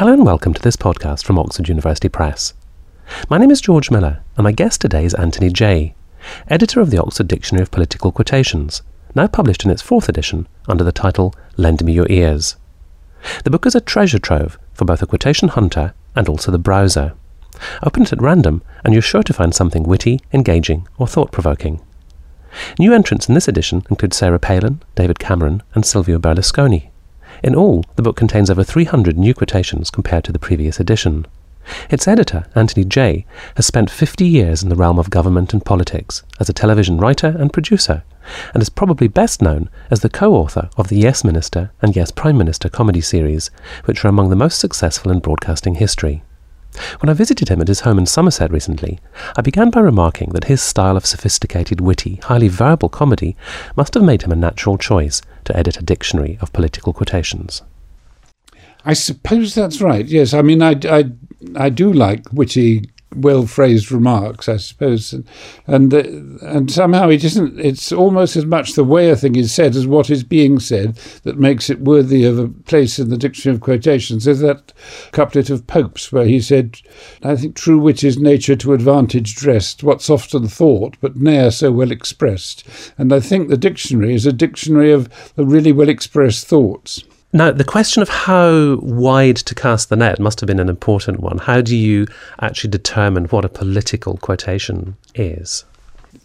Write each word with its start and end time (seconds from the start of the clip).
Hello 0.00 0.14
and 0.14 0.24
welcome 0.24 0.54
to 0.54 0.62
this 0.62 0.76
podcast 0.76 1.26
from 1.26 1.38
Oxford 1.38 1.68
University 1.68 2.08
Press. 2.08 2.54
My 3.28 3.36
name 3.36 3.50
is 3.50 3.60
George 3.60 3.90
Miller, 3.90 4.22
and 4.34 4.44
my 4.44 4.50
guest 4.50 4.80
today 4.80 5.04
is 5.04 5.12
Anthony 5.12 5.50
Jay, 5.50 5.94
editor 6.48 6.80
of 6.80 6.88
the 6.88 6.96
Oxford 6.96 7.28
Dictionary 7.28 7.64
of 7.64 7.70
Political 7.70 8.12
Quotations, 8.12 8.80
now 9.14 9.26
published 9.26 9.62
in 9.62 9.70
its 9.70 9.82
fourth 9.82 10.08
edition 10.08 10.48
under 10.66 10.84
the 10.84 10.90
title 10.90 11.34
Lend 11.58 11.84
Me 11.84 11.92
Your 11.92 12.06
Ears. 12.08 12.56
The 13.44 13.50
book 13.50 13.66
is 13.66 13.74
a 13.74 13.80
treasure 13.82 14.18
trove 14.18 14.58
for 14.72 14.86
both 14.86 15.02
a 15.02 15.06
quotation 15.06 15.48
hunter 15.48 15.92
and 16.16 16.30
also 16.30 16.50
the 16.50 16.58
browser. 16.58 17.12
Open 17.82 18.04
it 18.04 18.12
at 18.14 18.22
random, 18.22 18.62
and 18.82 18.94
you're 18.94 19.02
sure 19.02 19.22
to 19.22 19.34
find 19.34 19.54
something 19.54 19.82
witty, 19.82 20.18
engaging, 20.32 20.88
or 20.96 21.06
thought 21.06 21.30
provoking. 21.30 21.78
New 22.78 22.94
entrants 22.94 23.28
in 23.28 23.34
this 23.34 23.48
edition 23.48 23.82
include 23.90 24.14
Sarah 24.14 24.38
Palin, 24.38 24.80
David 24.94 25.18
Cameron, 25.18 25.62
and 25.74 25.84
Silvio 25.84 26.18
Berlusconi. 26.18 26.89
In 27.42 27.54
all, 27.54 27.84
the 27.96 28.02
book 28.02 28.16
contains 28.16 28.50
over 28.50 28.62
300 28.62 29.16
new 29.16 29.34
quotations 29.34 29.90
compared 29.90 30.24
to 30.24 30.32
the 30.32 30.38
previous 30.38 30.78
edition. 30.78 31.26
Its 31.88 32.08
editor, 32.08 32.46
Anthony 32.54 32.84
Jay, 32.84 33.26
has 33.56 33.66
spent 33.66 33.90
50 33.90 34.26
years 34.26 34.62
in 34.62 34.68
the 34.68 34.76
realm 34.76 34.98
of 34.98 35.10
government 35.10 35.52
and 35.52 35.64
politics 35.64 36.22
as 36.38 36.48
a 36.48 36.52
television 36.52 36.98
writer 36.98 37.34
and 37.38 37.52
producer, 37.52 38.02
and 38.52 38.62
is 38.62 38.70
probably 38.70 39.08
best 39.08 39.40
known 39.40 39.68
as 39.90 40.00
the 40.00 40.08
co 40.08 40.34
author 40.34 40.70
of 40.76 40.88
the 40.88 40.96
Yes 40.96 41.22
Minister 41.24 41.70
and 41.80 41.94
Yes 41.94 42.10
Prime 42.10 42.36
Minister 42.36 42.68
comedy 42.68 43.00
series, 43.00 43.50
which 43.84 44.04
are 44.04 44.08
among 44.08 44.30
the 44.30 44.36
most 44.36 44.58
successful 44.58 45.12
in 45.12 45.20
broadcasting 45.20 45.76
history. 45.76 46.22
When 47.00 47.10
I 47.10 47.14
visited 47.14 47.48
him 47.48 47.60
at 47.60 47.68
his 47.68 47.80
home 47.80 47.98
in 47.98 48.06
Somerset 48.06 48.50
recently, 48.50 49.00
I 49.36 49.42
began 49.42 49.70
by 49.70 49.80
remarking 49.80 50.30
that 50.30 50.44
his 50.44 50.62
style 50.62 50.96
of 50.96 51.06
sophisticated, 51.06 51.80
witty, 51.80 52.20
highly 52.24 52.48
verbal 52.48 52.88
comedy 52.88 53.36
must 53.76 53.94
have 53.94 54.02
made 54.02 54.22
him 54.22 54.32
a 54.32 54.36
natural 54.36 54.78
choice 54.78 55.20
to 55.44 55.56
edit 55.56 55.78
a 55.78 55.82
dictionary 55.82 56.38
of 56.40 56.52
political 56.52 56.92
quotations. 56.92 57.62
I 58.84 58.94
suppose 58.94 59.54
that's 59.54 59.80
right. 59.80 60.06
Yes, 60.06 60.32
I 60.32 60.42
mean, 60.42 60.62
I, 60.62 60.78
I, 60.84 61.04
I 61.56 61.68
do 61.68 61.92
like 61.92 62.32
witty 62.32 62.90
well 63.16 63.46
phrased 63.46 63.90
remarks, 63.90 64.48
I 64.48 64.56
suppose, 64.56 65.12
and 65.66 65.92
and, 65.92 66.70
somehow 66.70 67.08
it 67.08 67.24
isn't. 67.24 67.58
It's 67.58 67.92
almost 67.92 68.36
as 68.36 68.44
much 68.44 68.74
the 68.74 68.84
way 68.84 69.10
a 69.10 69.16
thing 69.16 69.36
is 69.36 69.52
said 69.52 69.74
as 69.74 69.86
what 69.86 70.10
is 70.10 70.22
being 70.22 70.60
said 70.60 70.94
that 71.24 71.38
makes 71.38 71.70
it 71.70 71.80
worthy 71.80 72.24
of 72.24 72.38
a 72.38 72.48
place 72.48 72.98
in 72.98 73.10
the 73.10 73.16
dictionary 73.16 73.56
of 73.56 73.62
quotations. 73.62 74.24
There's 74.24 74.40
that 74.40 74.72
couplet 75.12 75.50
of 75.50 75.66
Pope's 75.66 76.12
where 76.12 76.26
he 76.26 76.40
said, 76.40 76.78
"I 77.22 77.36
think 77.36 77.54
true 77.54 77.78
wit 77.78 78.04
is 78.04 78.18
nature 78.18 78.56
to 78.56 78.74
advantage 78.74 79.34
dressed, 79.34 79.82
what's 79.82 80.10
often 80.10 80.46
thought 80.46 80.96
but 81.00 81.16
ne'er 81.16 81.50
so 81.50 81.72
well 81.72 81.90
expressed." 81.90 82.64
And 82.96 83.12
I 83.12 83.20
think 83.20 83.48
the 83.48 83.56
dictionary 83.56 84.14
is 84.14 84.26
a 84.26 84.32
dictionary 84.32 84.92
of 84.92 85.08
the 85.34 85.44
really 85.44 85.72
well 85.72 85.88
expressed 85.88 86.46
thoughts. 86.46 87.04
Now, 87.32 87.52
the 87.52 87.64
question 87.64 88.02
of 88.02 88.08
how 88.08 88.78
wide 88.82 89.36
to 89.36 89.54
cast 89.54 89.88
the 89.88 89.96
net 89.96 90.18
must 90.18 90.40
have 90.40 90.48
been 90.48 90.58
an 90.58 90.68
important 90.68 91.20
one. 91.20 91.38
How 91.38 91.60
do 91.60 91.76
you 91.76 92.08
actually 92.40 92.70
determine 92.70 93.26
what 93.26 93.44
a 93.44 93.48
political 93.48 94.16
quotation 94.16 94.96
is? 95.14 95.64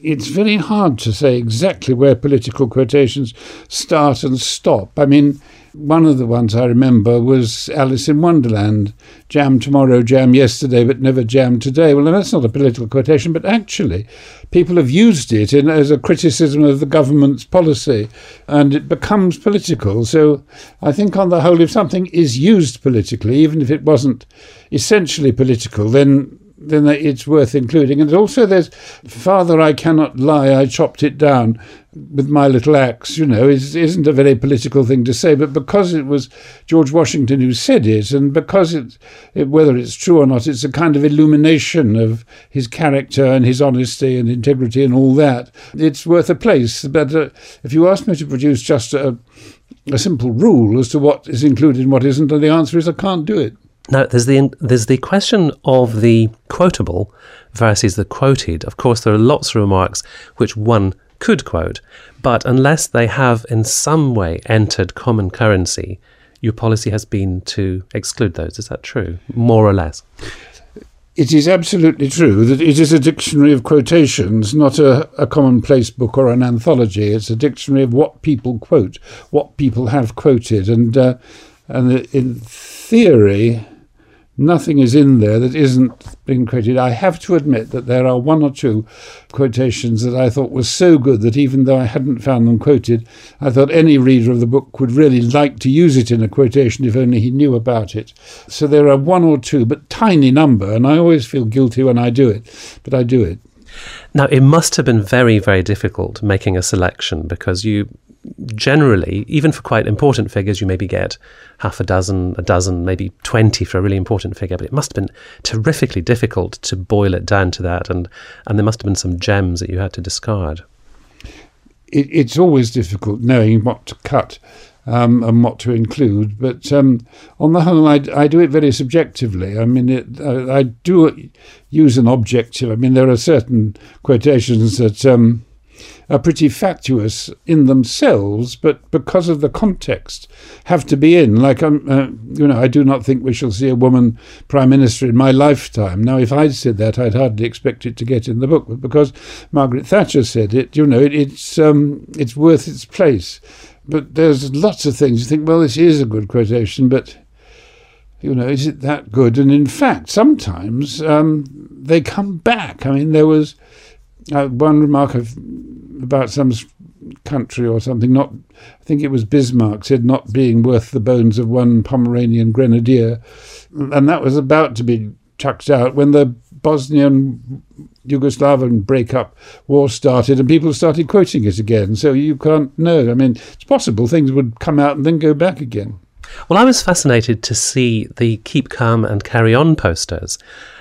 It's 0.01 0.27
very 0.27 0.57
hard 0.57 0.97
to 0.99 1.13
say 1.13 1.37
exactly 1.37 1.93
where 1.93 2.15
political 2.15 2.67
quotations 2.67 3.35
start 3.67 4.23
and 4.23 4.39
stop. 4.39 4.97
I 4.97 5.05
mean, 5.05 5.39
one 5.77 6.05
of 6.05 6.17
the 6.17 6.25
ones 6.25 6.55
I 6.55 6.65
remember 6.65 7.21
was 7.21 7.69
Alice 7.69 8.07
in 8.07 8.21
Wonderland 8.21 8.93
jam 9.29 9.59
tomorrow, 9.59 10.01
jam 10.01 10.33
yesterday, 10.33 10.83
but 10.83 11.01
never 11.01 11.23
jam 11.23 11.59
today. 11.59 11.93
Well, 11.93 12.05
that's 12.05 12.31
not 12.31 12.45
a 12.45 12.49
political 12.49 12.87
quotation, 12.87 13.33
but 13.33 13.45
actually, 13.45 14.07
people 14.51 14.77
have 14.77 14.89
used 14.89 15.33
it 15.33 15.53
in, 15.53 15.69
as 15.69 15.91
a 15.91 15.97
criticism 15.97 16.63
of 16.63 16.79
the 16.79 16.85
government's 16.85 17.43
policy, 17.43 18.09
and 18.47 18.73
it 18.73 18.87
becomes 18.87 19.37
political. 19.37 20.05
So 20.05 20.43
I 20.81 20.91
think, 20.91 21.17
on 21.17 21.29
the 21.29 21.41
whole, 21.41 21.61
if 21.61 21.71
something 21.71 22.05
is 22.07 22.37
used 22.37 22.81
politically, 22.81 23.37
even 23.37 23.61
if 23.61 23.69
it 23.69 23.83
wasn't 23.83 24.25
essentially 24.71 25.31
political, 25.31 25.89
then 25.89 26.39
then 26.69 26.87
it's 26.87 27.27
worth 27.27 27.55
including. 27.55 28.01
And 28.01 28.13
also, 28.13 28.45
there's 28.45 28.69
Father, 29.05 29.59
I 29.59 29.73
cannot 29.73 30.17
lie, 30.17 30.53
I 30.53 30.65
chopped 30.65 31.03
it 31.03 31.17
down 31.17 31.59
with 31.95 32.27
my 32.27 32.47
little 32.47 32.75
axe, 32.75 33.17
you 33.17 33.25
know, 33.25 33.47
is, 33.47 33.75
isn't 33.75 34.07
a 34.07 34.11
very 34.11 34.35
political 34.35 34.83
thing 34.83 35.05
to 35.05 35.13
say, 35.13 35.33
but 35.33 35.53
because 35.53 35.93
it 35.93 36.05
was 36.05 36.29
George 36.65 36.91
Washington 36.91 37.39
who 37.39 37.53
said 37.53 37.87
it, 37.87 38.11
and 38.11 38.33
because 38.33 38.73
it, 38.73 38.97
it, 39.33 39.47
whether 39.47 39.77
it's 39.77 39.95
true 39.95 40.19
or 40.19 40.25
not, 40.25 40.45
it's 40.45 40.65
a 40.65 40.71
kind 40.71 40.95
of 40.95 41.05
illumination 41.05 41.95
of 41.95 42.25
his 42.49 42.67
character 42.67 43.25
and 43.25 43.45
his 43.45 43.61
honesty 43.61 44.17
and 44.17 44.29
integrity 44.29 44.83
and 44.83 44.93
all 44.93 45.15
that, 45.15 45.51
it's 45.73 46.05
worth 46.05 46.29
a 46.29 46.35
place. 46.35 46.83
But 46.83 47.15
uh, 47.15 47.29
if 47.63 47.71
you 47.71 47.87
ask 47.87 48.07
me 48.07 48.15
to 48.15 48.27
produce 48.27 48.61
just 48.61 48.93
a, 48.93 49.17
a 49.91 49.97
simple 49.97 50.31
rule 50.31 50.77
as 50.79 50.89
to 50.89 50.99
what 50.99 51.27
is 51.29 51.43
included 51.43 51.83
and 51.83 51.91
what 51.91 52.03
isn't, 52.03 52.31
and 52.31 52.43
the 52.43 52.49
answer 52.49 52.77
is 52.77 52.89
I 52.89 52.93
can't 52.93 53.25
do 53.25 53.39
it. 53.39 53.55
Now, 53.89 54.05
there's 54.05 54.25
the 54.25 54.51
there's 54.59 54.87
the 54.87 54.97
question 54.97 55.51
of 55.63 56.01
the 56.01 56.29
quotable 56.49 57.13
versus 57.53 57.95
the 57.95 58.05
quoted. 58.05 58.63
Of 58.65 58.77
course, 58.77 59.01
there 59.01 59.13
are 59.13 59.19
lots 59.19 59.49
of 59.49 59.55
remarks 59.55 60.01
which 60.37 60.57
one 60.57 60.93
could 61.19 61.45
quote, 61.45 61.81
but 62.21 62.45
unless 62.45 62.87
they 62.87 63.07
have 63.07 63.45
in 63.49 63.63
some 63.63 64.15
way 64.15 64.39
entered 64.47 64.95
common 64.95 65.29
currency, 65.29 65.99
your 66.41 66.53
policy 66.53 66.89
has 66.89 67.05
been 67.05 67.41
to 67.41 67.83
exclude 67.93 68.33
those. 68.33 68.59
Is 68.59 68.67
that 68.69 68.83
true, 68.83 69.19
more 69.33 69.65
or 69.65 69.73
less? 69.73 70.03
It 71.15 71.31
is 71.31 71.47
absolutely 71.47 72.09
true 72.09 72.43
that 72.45 72.59
it 72.59 72.77
is 72.77 72.91
a 72.91 72.99
dictionary 72.99 73.53
of 73.53 73.63
quotations, 73.63 74.53
not 74.53 74.79
a, 74.79 75.09
a, 75.17 75.25
commonplace 75.25 75.89
book 75.89 76.17
or 76.17 76.27
an 76.27 76.43
anthology. 76.43 77.13
It's 77.13 77.29
a 77.29 77.37
dictionary 77.37 77.83
of 77.83 77.93
what 77.93 78.21
people 78.21 78.59
quote, 78.59 78.97
what 79.29 79.55
people 79.55 79.87
have 79.87 80.15
quoted, 80.15 80.67
and 80.67 80.97
uh, 80.97 81.15
and 81.69 82.05
in 82.13 82.35
theory, 82.35 83.65
Nothing 84.37 84.79
is 84.79 84.95
in 84.95 85.19
there 85.19 85.39
that 85.39 85.55
isn't 85.55 86.15
being 86.25 86.45
quoted. 86.45 86.75
I 86.77 86.89
have 86.89 87.19
to 87.21 87.35
admit 87.35 87.71
that 87.71 87.85
there 87.85 88.05
are 88.05 88.19
one 88.19 88.43
or 88.43 88.51
two 88.51 88.85
quotations 89.31 90.03
that 90.03 90.13
I 90.13 90.29
thought 90.29 90.51
were 90.51 90.63
so 90.63 90.97
good 90.97 91.21
that 91.21 91.37
even 91.37 91.63
though 91.63 91.77
I 91.77 91.85
hadn't 91.85 92.19
found 92.19 92.45
them 92.45 92.59
quoted, 92.59 93.07
I 93.39 93.49
thought 93.49 93.71
any 93.71 93.97
reader 93.97 94.31
of 94.31 94.41
the 94.41 94.45
book 94.45 94.79
would 94.79 94.91
really 94.91 95.21
like 95.21 95.59
to 95.59 95.69
use 95.69 95.95
it 95.95 96.11
in 96.11 96.21
a 96.21 96.27
quotation 96.27 96.83
if 96.83 96.97
only 96.97 97.21
he 97.21 97.31
knew 97.31 97.55
about 97.55 97.95
it. 97.95 98.13
So 98.49 98.67
there 98.67 98.89
are 98.89 98.97
one 98.97 99.23
or 99.23 99.37
two, 99.37 99.65
but 99.65 99.89
tiny 99.89 100.31
number, 100.31 100.73
and 100.73 100.85
I 100.85 100.97
always 100.97 101.25
feel 101.25 101.45
guilty 101.45 101.83
when 101.83 101.97
I 101.97 102.09
do 102.09 102.27
it, 102.29 102.79
but 102.83 102.93
I 102.93 103.03
do 103.03 103.23
it. 103.23 103.39
Now, 104.13 104.25
it 104.25 104.41
must 104.41 104.75
have 104.75 104.85
been 104.85 105.01
very, 105.01 105.39
very 105.39 105.63
difficult 105.63 106.21
making 106.21 106.57
a 106.57 106.61
selection 106.61 107.27
because 107.27 107.65
you 107.65 107.89
generally, 108.55 109.25
even 109.27 109.51
for 109.51 109.61
quite 109.61 109.87
important 109.87 110.31
figures, 110.31 110.61
you 110.61 110.67
maybe 110.67 110.87
get 110.87 111.17
half 111.59 111.79
a 111.79 111.83
dozen, 111.83 112.35
a 112.37 112.41
dozen, 112.41 112.85
maybe 112.85 113.11
20 113.23 113.65
for 113.65 113.77
a 113.77 113.81
really 113.81 113.97
important 113.97 114.37
figure. 114.37 114.57
But 114.57 114.67
it 114.67 114.73
must 114.73 114.95
have 114.95 115.05
been 115.05 115.15
terrifically 115.43 116.01
difficult 116.01 116.53
to 116.63 116.75
boil 116.75 117.13
it 117.13 117.25
down 117.25 117.51
to 117.51 117.63
that. 117.63 117.89
And, 117.89 118.09
and 118.47 118.57
there 118.57 118.65
must 118.65 118.81
have 118.81 118.85
been 118.85 118.95
some 118.95 119.19
gems 119.19 119.59
that 119.59 119.69
you 119.69 119.79
had 119.79 119.93
to 119.93 120.01
discard. 120.01 120.63
It, 121.87 122.07
it's 122.11 122.37
always 122.37 122.71
difficult 122.71 123.21
knowing 123.21 123.63
what 123.63 123.85
to 123.87 123.95
cut. 124.03 124.39
Um, 124.87 125.23
and 125.23 125.43
what 125.43 125.57
to 125.61 125.71
include. 125.71 126.37
But 126.37 126.71
um, 126.71 127.07
on 127.39 127.53
the 127.53 127.61
whole, 127.61 127.87
I, 127.87 128.03
I, 128.15 128.27
do 128.27 128.39
it 128.39 128.51
very 128.51 128.71
subjectively. 128.71 129.57
I 129.57 129.65
mean, 129.65 129.89
it, 129.89 130.21
I, 130.21 130.57
I, 130.57 130.61
do 130.61 131.27
use 131.71 131.97
an 131.97 132.07
objective. 132.07 132.69
I 132.69 132.75
mean, 132.75 132.93
there 132.93 133.09
are 133.09 133.17
certain 133.17 133.75
quotations 134.03 134.77
that 134.77 135.03
um, 135.03 135.43
are 136.09 136.19
pretty 136.19 136.49
fatuous 136.49 137.29
in 137.45 137.65
themselves, 137.65 138.55
but 138.55 138.89
because 138.91 139.29
of 139.29 139.41
the 139.41 139.49
context, 139.49 140.27
have 140.65 140.85
to 140.85 140.97
be 140.97 141.15
in. 141.15 141.35
Like, 141.35 141.63
um, 141.63 141.85
uh, 141.89 142.07
you 142.33 142.47
know, 142.47 142.59
I 142.59 142.67
do 142.67 142.83
not 142.83 143.03
think 143.03 143.23
we 143.23 143.33
shall 143.33 143.51
see 143.51 143.69
a 143.69 143.75
woman 143.75 144.19
prime 144.47 144.69
minister 144.69 145.07
in 145.07 145.15
my 145.15 145.31
lifetime. 145.31 146.03
Now, 146.03 146.17
if 146.17 146.31
I'd 146.31 146.53
said 146.53 146.77
that, 146.77 146.99
I'd 146.99 147.15
hardly 147.15 147.45
expect 147.45 147.85
it 147.85 147.97
to 147.97 148.05
get 148.05 148.27
in 148.27 148.39
the 148.39 148.47
book, 148.47 148.65
but 148.67 148.81
because 148.81 149.13
Margaret 149.51 149.87
Thatcher 149.87 150.23
said 150.23 150.53
it, 150.53 150.75
you 150.75 150.85
know, 150.85 150.99
it, 150.99 151.13
it's 151.13 151.57
um, 151.57 152.05
it's 152.17 152.35
worth 152.35 152.67
its 152.67 152.85
place. 152.85 153.41
But 153.87 154.15
there's 154.15 154.53
lots 154.55 154.85
of 154.85 154.95
things 154.95 155.19
you 155.19 155.25
think, 155.25 155.47
well, 155.47 155.59
this 155.59 155.77
is 155.77 156.01
a 156.01 156.05
good 156.05 156.27
quotation, 156.27 156.89
but 156.89 157.17
you 158.21 158.33
know, 158.33 158.47
is 158.47 158.65
it 158.65 158.81
that 158.81 159.11
good? 159.11 159.37
And 159.37 159.51
in 159.51 159.67
fact, 159.67 160.09
sometimes 160.09 161.01
um, 161.01 161.45
they 161.69 162.01
come 162.01 162.37
back. 162.37 162.85
I 162.85 162.91
mean, 162.91 163.11
there 163.11 163.27
was 163.27 163.55
uh, 164.33 164.47
one 164.47 164.79
remark 164.79 165.15
of 165.15 165.35
about 166.01 166.29
some 166.29 166.51
country 167.23 167.67
or 167.67 167.79
something. 167.79 168.11
Not, 168.11 168.31
I 168.31 168.83
think 168.83 169.01
it 169.01 169.09
was 169.09 169.25
Bismarck 169.25 169.85
said, 169.85 170.05
not 170.05 170.33
being 170.33 170.63
worth 170.63 170.91
the 170.91 170.99
bones 170.99 171.39
of 171.39 171.47
one 171.47 171.83
Pomeranian 171.83 172.51
grenadier, 172.51 173.21
and 173.73 174.09
that 174.09 174.21
was 174.21 174.37
about 174.37 174.75
to 174.77 174.83
be 174.83 175.11
chucked 175.37 175.69
out 175.69 175.95
when 175.95 176.11
the 176.11 176.25
Bosnian 176.25 177.61
Yugoslavian 178.07 178.85
breakup 178.85 179.35
war 179.67 179.89
started 179.89 180.39
and 180.39 180.47
people 180.47 180.73
started 180.73 181.07
quoting 181.07 181.43
it 181.43 181.59
again. 181.59 181.95
So 181.95 182.13
you 182.13 182.35
can't 182.37 182.77
know. 182.79 183.11
I 183.11 183.13
mean, 183.13 183.31
it's 183.31 183.63
possible 183.65 184.07
things 184.07 184.31
would 184.31 184.59
come 184.59 184.79
out 184.79 184.97
and 184.97 185.05
then 185.05 185.19
go 185.19 185.33
back 185.33 185.61
again. 185.61 185.99
Well, 186.49 186.59
I 186.59 186.63
was 186.63 186.81
fascinated 186.81 187.43
to 187.43 187.55
see 187.55 188.07
the 188.17 188.37
Keep 188.37 188.69
Calm 188.69 189.05
and 189.05 189.23
Carry 189.23 189.55
On 189.55 189.75
posters 189.75 190.37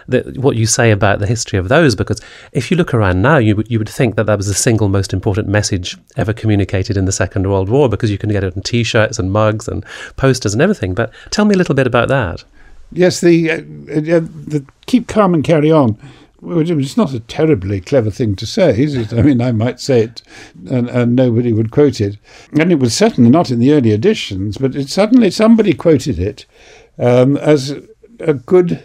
the, 0.09 0.21
what 0.37 0.57
you 0.57 0.67
say 0.67 0.91
about 0.91 1.19
the 1.19 1.27
history 1.27 1.59
of 1.59 1.69
those, 1.69 1.95
because 1.95 2.21
if 2.53 2.71
you 2.71 2.77
look 2.77 2.95
around 2.95 3.23
now, 3.23 3.39
you 3.39 3.63
you 3.67 3.79
would 3.79 3.89
think 3.89 4.17
that 4.17 4.27
that 4.27 4.37
was 4.37 4.47
the 4.47 4.55
single 4.55 4.89
most 4.89 5.13
important 5.13 5.49
message 5.49 5.97
ever 6.17 6.33
communicated 6.33 6.97
in 6.97 7.05
the 7.05 7.13
Second 7.13 7.49
World 7.49 7.69
War, 7.69 7.89
because 7.89 8.11
you 8.11 8.19
can 8.19 8.31
get 8.31 8.45
it 8.45 8.57
on 8.57 8.63
T-shirts 8.63 9.19
and 9.19 9.33
mugs 9.33 9.69
and 9.69 9.85
posters 10.17 10.53
and 10.53 10.63
everything. 10.63 10.95
But 10.95 11.13
tell 11.31 11.45
me 11.45 11.55
a 11.55 11.59
little 11.59 11.75
bit 11.75 11.87
about 11.87 12.09
that. 12.09 12.45
Yes, 12.93 13.21
the, 13.21 13.51
uh, 13.51 13.55
uh, 13.57 14.21
the 14.21 14.65
keep 14.87 15.09
calm 15.09 15.35
and 15.35 15.43
carry 15.43 15.73
on. 15.73 15.99
It's 16.47 16.97
not 16.97 17.15
a 17.15 17.21
terribly 17.21 17.81
clever 17.81 18.11
thing 18.11 18.37
to 18.37 18.47
say, 18.47 18.79
is 18.79 18.95
it? 18.95 19.13
I 19.13 19.23
mean, 19.23 19.41
I 19.41 19.53
might 19.53 19.81
say 19.81 20.03
it 20.03 20.23
and, 20.69 20.89
and 20.89 21.17
nobody 21.17 21.53
would 21.53 21.71
quote 21.71 22.01
it. 22.01 22.19
And 22.59 22.71
it 22.71 22.79
was 22.79 22.95
certainly 22.95 23.31
not 23.31 23.51
in 23.51 23.59
the 23.59 23.73
early 23.73 23.93
editions, 23.93 24.59
but 24.59 24.75
it, 24.75 24.89
suddenly 24.89 25.31
somebody 25.31 25.73
quoted 25.75 26.19
it 26.19 26.47
um, 26.99 27.37
as 27.39 27.75
a 28.21 28.35
good 28.35 28.83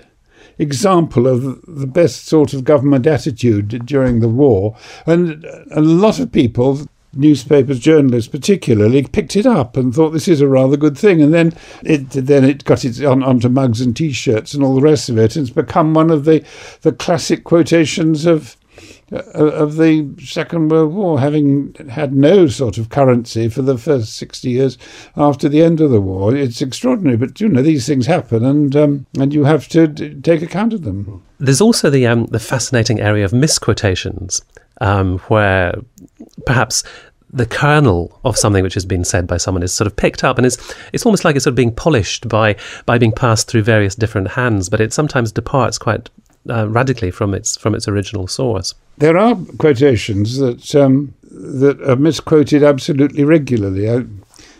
example 0.57 1.27
of 1.27 1.61
the 1.65 1.87
best 1.87 2.25
sort 2.25 2.53
of 2.53 2.63
government 2.63 3.07
attitude 3.07 3.85
during 3.85 4.19
the 4.19 4.29
war. 4.29 4.75
And 5.05 5.45
a 5.71 5.81
lot 5.81 6.19
of 6.19 6.31
people 6.31 6.87
newspapers, 7.13 7.79
journalists 7.79 8.29
particularly, 8.29 9.03
picked 9.03 9.35
it 9.35 9.45
up 9.45 9.77
and 9.77 9.93
thought 9.93 10.11
this 10.11 10.27
is 10.27 10.41
a 10.41 10.47
rather 10.47 10.77
good 10.77 10.97
thing. 10.97 11.21
And 11.21 11.33
then 11.33 11.53
it 11.83 12.09
then 12.11 12.43
it 12.43 12.63
got 12.63 12.85
it 12.85 13.03
on, 13.03 13.23
onto 13.23 13.49
mugs 13.49 13.81
and 13.81 13.95
T-shirts 13.95 14.53
and 14.53 14.63
all 14.63 14.75
the 14.75 14.81
rest 14.81 15.09
of 15.09 15.17
it. 15.17 15.35
And 15.35 15.47
it's 15.47 15.55
become 15.55 15.93
one 15.93 16.11
of 16.11 16.25
the 16.25 16.43
the 16.81 16.91
classic 16.91 17.43
quotations 17.43 18.25
of 18.25 18.55
uh, 19.11 19.23
of 19.33 19.77
the 19.77 20.07
Second 20.23 20.69
World 20.69 20.93
War, 20.93 21.19
having 21.19 21.73
had 21.89 22.13
no 22.13 22.47
sort 22.47 22.77
of 22.77 22.89
currency 22.89 23.49
for 23.49 23.61
the 23.61 23.77
first 23.77 24.15
60 24.17 24.49
years 24.49 24.77
after 25.17 25.49
the 25.49 25.63
end 25.63 25.81
of 25.81 25.89
the 25.89 26.01
war. 26.01 26.35
It's 26.35 26.61
extraordinary, 26.61 27.17
but 27.17 27.41
you 27.41 27.49
know, 27.49 27.63
these 27.63 27.87
things 27.87 28.05
happen 28.05 28.45
and, 28.45 28.75
um, 28.75 29.05
and 29.19 29.33
you 29.33 29.45
have 29.45 29.67
to 29.69 29.87
d- 29.87 30.21
take 30.21 30.43
account 30.43 30.73
of 30.73 30.83
them. 30.83 31.23
There's 31.39 31.61
also 31.61 31.89
the, 31.89 32.05
um, 32.05 32.25
the 32.27 32.39
fascinating 32.39 32.99
area 32.99 33.25
of 33.25 33.33
misquotations, 33.33 34.43
um, 34.79 35.17
where 35.19 35.73
perhaps 36.45 36.83
the 37.31 37.45
kernel 37.45 38.19
of 38.25 38.35
something 38.35 38.63
which 38.63 38.73
has 38.73 38.85
been 38.85 39.03
said 39.03 39.27
by 39.27 39.37
someone 39.37 39.61
is 39.61 39.71
sort 39.71 39.85
of 39.85 39.95
picked 39.95 40.23
up 40.23 40.37
and 40.37 40.47
it's 40.47 40.57
it's 40.93 41.05
almost 41.05 41.23
like 41.23 41.35
it's 41.35 41.43
sort 41.43 41.51
of 41.51 41.55
being 41.55 41.73
polished 41.73 42.27
by 42.27 42.55
by 42.87 42.97
being 42.97 43.11
passed 43.11 43.47
through 43.47 43.61
various 43.61 43.93
different 43.93 44.29
hands 44.29 44.67
but 44.67 44.81
it 44.81 44.91
sometimes 44.91 45.31
departs 45.31 45.77
quite 45.77 46.09
uh, 46.49 46.67
radically 46.69 47.11
from 47.11 47.33
its 47.33 47.57
from 47.57 47.75
its 47.75 47.87
original 47.87 48.27
source. 48.27 48.73
There 48.97 49.17
are 49.17 49.35
quotations 49.57 50.37
that 50.37 50.75
um, 50.75 51.13
that 51.23 51.81
are 51.81 51.95
misquoted 51.95 52.63
absolutely 52.63 53.23
regularly. 53.23 53.89
I, 53.89 54.05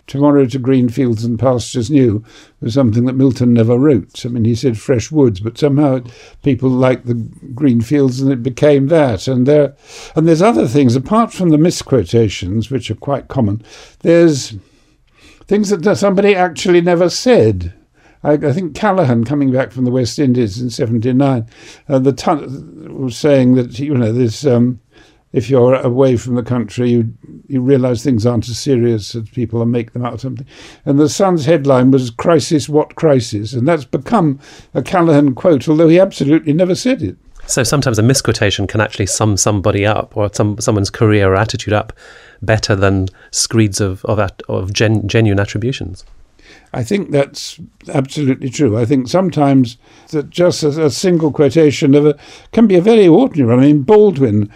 Tomorrow 0.10 0.48
to 0.48 0.58
green 0.58 0.90
fields 0.90 1.24
and 1.24 1.38
pastures 1.38 1.92
new 1.92 2.24
was 2.62 2.74
something 2.74 3.06
that 3.06 3.14
Milton 3.14 3.54
never 3.54 3.78
wrote. 3.78 4.26
I 4.26 4.30
mean, 4.30 4.44
he 4.44 4.56
said 4.56 4.80
fresh 4.80 5.12
woods, 5.12 5.40
but 5.40 5.60
somehow 5.60 6.02
people 6.42 6.68
liked 6.68 7.06
the 7.06 7.14
green 7.54 7.80
fields 7.82 8.20
and 8.20 8.32
it 8.32 8.42
became 8.42 8.88
that. 8.88 9.28
And 9.28 9.46
there, 9.46 9.76
and 10.16 10.28
there's 10.28 10.42
other 10.42 10.68
things 10.68 10.96
apart 10.96 11.32
from 11.32 11.50
the 11.50 11.60
misquotations, 11.60 12.72
which 12.72 12.90
are 12.90 12.96
quite 12.96 13.28
common. 13.28 13.62
There's 14.00 14.56
things 15.46 15.70
that 15.70 15.96
somebody 15.96 16.34
actually 16.34 16.82
never 16.82 17.08
said. 17.12 17.72
I, 18.24 18.32
I, 18.32 18.52
think 18.52 18.74
Callaghan, 18.74 19.26
coming 19.26 19.52
back 19.52 19.72
from 19.72 19.86
the 19.86 19.92
West 19.92 20.18
Indies 20.18 20.60
in 20.60 20.72
'79, 20.72 21.48
uh, 21.88 22.00
the 22.00 22.14
ton- 22.14 23.00
was 23.00 23.16
saying 23.16 23.54
that 23.56 23.78
you 23.78 23.94
know 23.94 24.12
there's 24.12 24.44
um, 24.46 24.82
if 25.32 25.50
you're 25.50 25.76
away 25.76 26.18
from 26.18 26.36
the 26.36 26.44
country, 26.44 26.90
you 26.90 27.14
you 27.48 27.62
realise 27.62 28.04
things 28.04 28.26
aren't 28.26 28.50
as 28.50 28.58
serious 28.58 29.16
as 29.16 29.30
people 29.30 29.62
and 29.62 29.72
make 29.72 29.94
them 29.94 30.06
out 30.06 30.14
of 30.14 30.22
something. 30.22 30.48
And 30.86 31.00
the 31.00 31.10
Sun's 31.10 31.46
headline 31.46 31.92
was 31.92 32.10
"Crisis, 32.10 32.68
what 32.68 32.96
crisis?" 32.96 33.54
and 33.54 33.68
that's 33.68 33.86
become 33.86 34.40
a 34.74 34.82
Callaghan 34.82 35.36
quote, 35.36 35.68
although 35.68 35.90
he 35.90 36.00
absolutely 36.00 36.54
never 36.54 36.76
said 36.76 37.02
it. 37.02 37.18
So 37.46 37.64
sometimes 37.64 37.98
a 37.98 38.04
misquotation 38.04 38.68
can 38.68 38.82
actually 38.82 39.08
sum 39.08 39.38
somebody 39.38 39.86
up 39.86 40.16
or 40.16 40.30
some 40.34 40.60
someone's 40.60 40.90
career 40.90 41.32
or 41.32 41.36
attitude 41.36 41.74
up 41.74 41.94
better 42.42 42.76
than 42.76 43.08
screeds 43.32 43.82
of 43.82 44.04
of, 44.06 44.20
of 44.48 44.74
gen, 44.74 45.08
genuine 45.08 45.40
attributions. 45.40 46.06
I 46.74 46.84
think 46.84 47.10
that's 47.10 47.60
absolutely 47.92 48.50
true. 48.50 48.78
I 48.78 48.86
think 48.86 49.08
sometimes 49.08 49.78
that 50.12 50.30
just 50.30 50.62
a, 50.62 50.86
a 50.86 50.92
single 50.92 51.32
quotation 51.32 51.96
of 51.96 52.06
a 52.06 52.18
can 52.52 52.68
be 52.68 52.76
a 52.76 52.82
very 52.82 53.08
ordinary 53.08 53.50
one. 53.50 53.64
I 53.64 53.68
mean, 53.68 53.82
Baldwin 53.82 54.52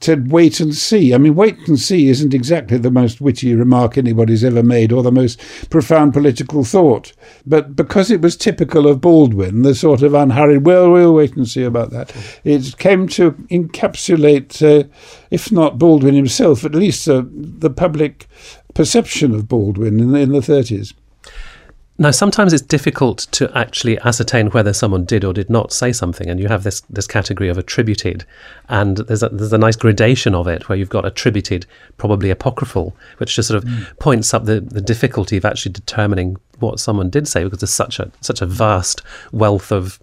said 0.00 0.30
wait 0.30 0.60
and 0.60 0.74
see. 0.74 1.14
I 1.14 1.18
mean, 1.18 1.34
wait 1.34 1.68
and 1.68 1.78
see 1.78 2.08
isn't 2.08 2.34
exactly 2.34 2.78
the 2.78 2.90
most 2.90 3.20
witty 3.20 3.54
remark 3.54 3.96
anybody's 3.96 4.44
ever 4.44 4.62
made 4.62 4.92
or 4.92 5.02
the 5.02 5.12
most 5.12 5.40
profound 5.70 6.12
political 6.12 6.64
thought. 6.64 7.12
But 7.46 7.76
because 7.76 8.10
it 8.10 8.20
was 8.20 8.36
typical 8.36 8.86
of 8.86 9.00
Baldwin, 9.00 9.62
the 9.62 9.74
sort 9.74 10.02
of 10.02 10.14
unhurried, 10.14 10.66
well, 10.66 10.90
we'll 10.90 11.14
wait 11.14 11.36
and 11.36 11.48
see 11.48 11.62
about 11.62 11.90
that, 11.90 12.14
it 12.44 12.78
came 12.78 13.08
to 13.08 13.32
encapsulate, 13.50 14.62
uh, 14.62 14.88
if 15.30 15.50
not 15.52 15.78
Baldwin 15.78 16.14
himself, 16.14 16.64
at 16.64 16.74
least 16.74 17.08
uh, 17.08 17.24
the 17.30 17.70
public 17.70 18.26
perception 18.74 19.34
of 19.34 19.48
Baldwin 19.48 20.00
in 20.00 20.14
in 20.14 20.32
the 20.32 20.40
30s. 20.40 20.92
Now, 21.98 22.10
sometimes 22.10 22.52
it's 22.52 22.62
difficult 22.62 23.26
to 23.32 23.50
actually 23.56 23.98
ascertain 24.00 24.50
whether 24.50 24.74
someone 24.74 25.06
did 25.06 25.24
or 25.24 25.32
did 25.32 25.48
not 25.48 25.72
say 25.72 25.92
something, 25.92 26.28
and 26.28 26.38
you 26.38 26.48
have 26.48 26.62
this 26.62 26.82
this 26.90 27.06
category 27.06 27.48
of 27.48 27.56
attributed, 27.56 28.26
and 28.68 28.98
there's 28.98 29.22
a, 29.22 29.30
there's 29.30 29.52
a 29.52 29.58
nice 29.58 29.76
gradation 29.76 30.34
of 30.34 30.46
it 30.46 30.68
where 30.68 30.76
you've 30.76 30.90
got 30.90 31.06
attributed, 31.06 31.64
probably 31.96 32.30
apocryphal, 32.30 32.94
which 33.16 33.36
just 33.36 33.48
sort 33.48 33.62
of 33.62 33.68
mm. 33.68 33.98
points 33.98 34.34
up 34.34 34.44
the, 34.44 34.60
the 34.60 34.82
difficulty 34.82 35.38
of 35.38 35.46
actually 35.46 35.72
determining 35.72 36.36
what 36.58 36.80
someone 36.80 37.08
did 37.08 37.26
say 37.26 37.44
because 37.44 37.60
there's 37.60 37.70
such 37.70 37.98
a 37.98 38.10
such 38.20 38.42
a 38.42 38.46
vast 38.46 39.00
wealth 39.32 39.72
of 39.72 39.98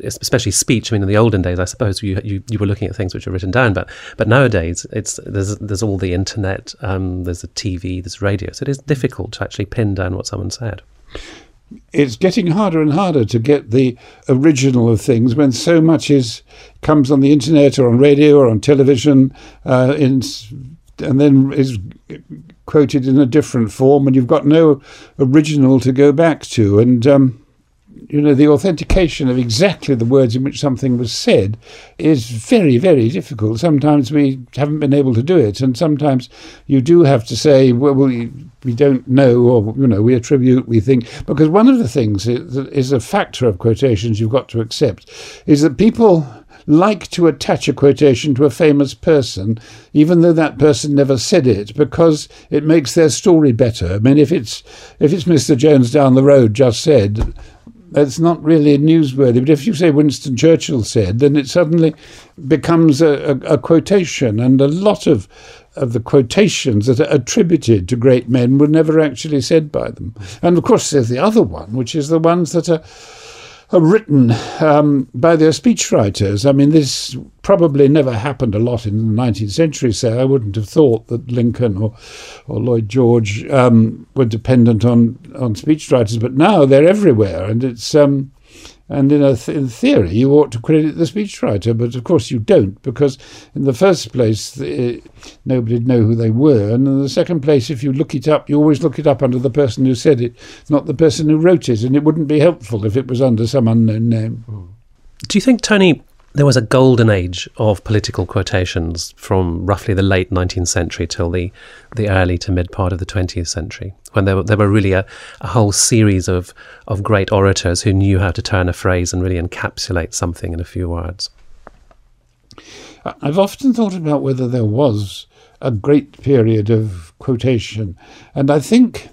especially 0.00 0.52
speech. 0.52 0.92
I 0.92 0.96
mean, 0.96 1.02
in 1.02 1.08
the 1.08 1.16
olden 1.16 1.42
days, 1.42 1.58
I 1.58 1.64
suppose 1.64 2.02
you, 2.02 2.20
you, 2.22 2.42
you 2.50 2.58
were 2.58 2.66
looking 2.66 2.86
at 2.86 2.94
things 2.94 3.14
which 3.14 3.24
were 3.24 3.32
written 3.32 3.52
down, 3.52 3.72
but 3.72 3.88
but 4.16 4.26
nowadays 4.26 4.84
it's 4.92 5.20
there's 5.24 5.56
there's 5.58 5.82
all 5.84 5.96
the 5.96 6.12
internet, 6.12 6.74
um, 6.80 7.22
there's 7.22 7.42
the 7.42 7.48
TV, 7.48 8.02
there's 8.02 8.20
radio, 8.20 8.50
so 8.50 8.64
it 8.64 8.68
is 8.68 8.78
difficult 8.78 9.30
to 9.34 9.44
actually 9.44 9.66
pin 9.66 9.94
down 9.94 10.16
what 10.16 10.26
someone 10.26 10.50
said 10.50 10.82
it's 11.92 12.16
getting 12.16 12.48
harder 12.48 12.80
and 12.80 12.92
harder 12.92 13.24
to 13.24 13.38
get 13.38 13.70
the 13.70 13.96
original 14.28 14.88
of 14.88 15.00
things 15.00 15.34
when 15.34 15.52
so 15.52 15.80
much 15.80 16.10
is 16.10 16.42
comes 16.82 17.10
on 17.10 17.20
the 17.20 17.32
internet 17.32 17.78
or 17.78 17.88
on 17.88 17.98
radio 17.98 18.38
or 18.38 18.48
on 18.48 18.60
television 18.60 19.34
uh, 19.64 19.94
in, 19.98 20.22
and 20.98 21.20
then 21.20 21.52
is 21.52 21.78
quoted 22.66 23.06
in 23.06 23.18
a 23.18 23.26
different 23.26 23.72
form 23.72 24.06
and 24.06 24.14
you've 24.14 24.26
got 24.26 24.46
no 24.46 24.80
original 25.18 25.80
to 25.80 25.92
go 25.92 26.12
back 26.12 26.42
to. 26.42 26.78
And 26.78 27.06
um, 27.06 27.45
you 28.08 28.20
know, 28.20 28.34
the 28.34 28.48
authentication 28.48 29.28
of 29.28 29.38
exactly 29.38 29.94
the 29.94 30.04
words 30.04 30.36
in 30.36 30.44
which 30.44 30.60
something 30.60 30.96
was 30.96 31.12
said 31.12 31.56
is 31.98 32.30
very, 32.30 32.78
very 32.78 33.08
difficult. 33.08 33.58
Sometimes 33.58 34.12
we 34.12 34.40
haven't 34.54 34.80
been 34.80 34.94
able 34.94 35.14
to 35.14 35.22
do 35.22 35.36
it, 35.36 35.60
and 35.60 35.76
sometimes 35.76 36.28
you 36.66 36.80
do 36.80 37.02
have 37.02 37.24
to 37.26 37.36
say, 37.36 37.72
well, 37.72 37.94
we, 37.94 38.30
we 38.64 38.74
don't 38.74 39.06
know, 39.08 39.42
or, 39.42 39.74
you 39.76 39.86
know, 39.86 40.02
we 40.02 40.14
attribute, 40.14 40.68
we 40.68 40.80
think. 40.80 41.08
Because 41.26 41.48
one 41.48 41.68
of 41.68 41.78
the 41.78 41.88
things 41.88 42.24
that 42.24 42.68
is 42.72 42.92
a 42.92 43.00
factor 43.00 43.46
of 43.46 43.58
quotations 43.58 44.20
you've 44.20 44.30
got 44.30 44.48
to 44.50 44.60
accept 44.60 45.10
is 45.46 45.62
that 45.62 45.78
people 45.78 46.26
like 46.66 47.08
to 47.10 47.28
attach 47.28 47.68
a 47.68 47.72
quotation 47.72 48.34
to 48.34 48.44
a 48.44 48.50
famous 48.50 48.92
person, 48.92 49.58
even 49.92 50.20
though 50.20 50.32
that 50.32 50.58
person 50.58 50.94
never 50.94 51.16
said 51.16 51.46
it, 51.46 51.74
because 51.76 52.28
it 52.50 52.64
makes 52.64 52.94
their 52.94 53.08
story 53.08 53.52
better. 53.52 53.94
I 53.94 53.98
mean, 53.98 54.18
if 54.18 54.32
it's 54.32 54.62
if 54.98 55.12
it's 55.12 55.24
Mr. 55.24 55.56
Jones 55.56 55.92
down 55.92 56.14
the 56.14 56.24
road 56.24 56.54
just 56.54 56.82
said, 56.82 57.34
that's 57.96 58.18
not 58.18 58.44
really 58.44 58.76
newsworthy. 58.76 59.40
But 59.40 59.48
if 59.48 59.66
you 59.66 59.72
say 59.72 59.90
Winston 59.90 60.36
Churchill 60.36 60.84
said, 60.84 61.18
then 61.18 61.34
it 61.34 61.48
suddenly 61.48 61.94
becomes 62.46 63.00
a, 63.00 63.30
a, 63.30 63.54
a 63.54 63.58
quotation. 63.58 64.38
And 64.38 64.60
a 64.60 64.68
lot 64.68 65.06
of, 65.06 65.26
of 65.76 65.94
the 65.94 66.00
quotations 66.00 66.84
that 66.88 67.00
are 67.00 67.10
attributed 67.10 67.88
to 67.88 67.96
great 67.96 68.28
men 68.28 68.58
were 68.58 68.66
never 68.66 69.00
actually 69.00 69.40
said 69.40 69.72
by 69.72 69.90
them. 69.90 70.14
And 70.42 70.58
of 70.58 70.64
course, 70.64 70.90
there's 70.90 71.08
the 71.08 71.16
other 71.18 71.40
one, 71.40 71.72
which 71.72 71.94
is 71.94 72.08
the 72.08 72.18
ones 72.18 72.52
that 72.52 72.68
are 72.68 72.82
written 73.72 74.32
um, 74.60 75.08
by 75.14 75.36
their 75.36 75.50
speechwriters. 75.50 76.48
I 76.48 76.52
mean, 76.52 76.70
this 76.70 77.16
probably 77.42 77.88
never 77.88 78.12
happened 78.12 78.54
a 78.54 78.60
lot 78.60 78.86
in 78.86 79.14
the 79.14 79.22
19th 79.22 79.50
century, 79.50 79.92
so 79.92 80.18
I 80.18 80.24
wouldn't 80.24 80.56
have 80.56 80.68
thought 80.68 81.08
that 81.08 81.30
Lincoln 81.30 81.76
or, 81.78 81.96
or 82.46 82.60
Lloyd 82.60 82.88
George 82.88 83.44
um, 83.48 84.06
were 84.14 84.24
dependent 84.24 84.84
on, 84.84 85.18
on 85.36 85.54
speechwriters, 85.54 86.20
but 86.20 86.34
now 86.34 86.64
they're 86.64 86.88
everywhere, 86.88 87.44
and 87.44 87.64
it's. 87.64 87.94
Um, 87.94 88.32
and 88.88 89.10
in, 89.10 89.20
th- 89.20 89.48
in 89.48 89.68
theory, 89.68 90.14
you 90.14 90.32
ought 90.32 90.52
to 90.52 90.60
credit 90.60 90.96
the 90.96 91.04
speechwriter, 91.04 91.76
but 91.76 91.96
of 91.96 92.04
course 92.04 92.30
you 92.30 92.38
don't, 92.38 92.80
because 92.82 93.18
in 93.54 93.64
the 93.64 93.72
first 93.72 94.12
place, 94.12 94.52
the, 94.52 94.98
eh, 94.98 95.00
nobody'd 95.44 95.88
know 95.88 96.02
who 96.02 96.14
they 96.14 96.30
were. 96.30 96.70
And 96.70 96.86
in 96.86 97.02
the 97.02 97.08
second 97.08 97.40
place, 97.40 97.68
if 97.68 97.82
you 97.82 97.92
look 97.92 98.14
it 98.14 98.28
up, 98.28 98.48
you 98.48 98.56
always 98.56 98.82
look 98.84 98.98
it 98.98 99.06
up 99.06 99.22
under 99.22 99.38
the 99.38 99.50
person 99.50 99.84
who 99.84 99.96
said 99.96 100.20
it, 100.20 100.36
not 100.68 100.86
the 100.86 100.94
person 100.94 101.28
who 101.28 101.36
wrote 101.36 101.68
it. 101.68 101.82
And 101.82 101.96
it 101.96 102.04
wouldn't 102.04 102.28
be 102.28 102.38
helpful 102.38 102.84
if 102.84 102.96
it 102.96 103.08
was 103.08 103.20
under 103.20 103.46
some 103.46 103.66
unknown 103.66 104.08
name. 104.08 104.44
Do 105.26 105.36
you 105.36 105.42
think, 105.42 105.62
Tony, 105.62 106.02
there 106.36 106.44
was 106.44 106.56
a 106.56 106.60
golden 106.60 107.08
age 107.08 107.48
of 107.56 107.82
political 107.82 108.26
quotations 108.26 109.14
from 109.16 109.64
roughly 109.64 109.94
the 109.94 110.02
late 110.02 110.30
19th 110.30 110.68
century 110.68 111.06
till 111.06 111.30
the, 111.30 111.50
the 111.96 112.10
early 112.10 112.36
to 112.36 112.52
mid 112.52 112.70
part 112.70 112.92
of 112.92 112.98
the 112.98 113.06
20th 113.06 113.48
century, 113.48 113.94
when 114.12 114.26
there 114.26 114.36
were, 114.36 114.42
there 114.42 114.58
were 114.58 114.68
really 114.68 114.92
a, 114.92 115.06
a 115.40 115.46
whole 115.46 115.72
series 115.72 116.28
of, 116.28 116.52
of 116.86 117.02
great 117.02 117.32
orators 117.32 117.82
who 117.82 117.92
knew 117.92 118.18
how 118.18 118.30
to 118.30 118.42
turn 118.42 118.68
a 118.68 118.74
phrase 118.74 119.14
and 119.14 119.22
really 119.22 119.40
encapsulate 119.40 120.12
something 120.12 120.52
in 120.52 120.60
a 120.60 120.64
few 120.64 120.90
words. 120.90 121.30
I've 123.22 123.38
often 123.38 123.72
thought 123.72 123.94
about 123.94 124.20
whether 124.20 124.46
there 124.46 124.64
was 124.64 125.26
a 125.62 125.70
great 125.70 126.20
period 126.20 126.68
of 126.68 127.14
quotation, 127.18 127.96
and 128.34 128.50
I 128.50 128.60
think 128.60 129.08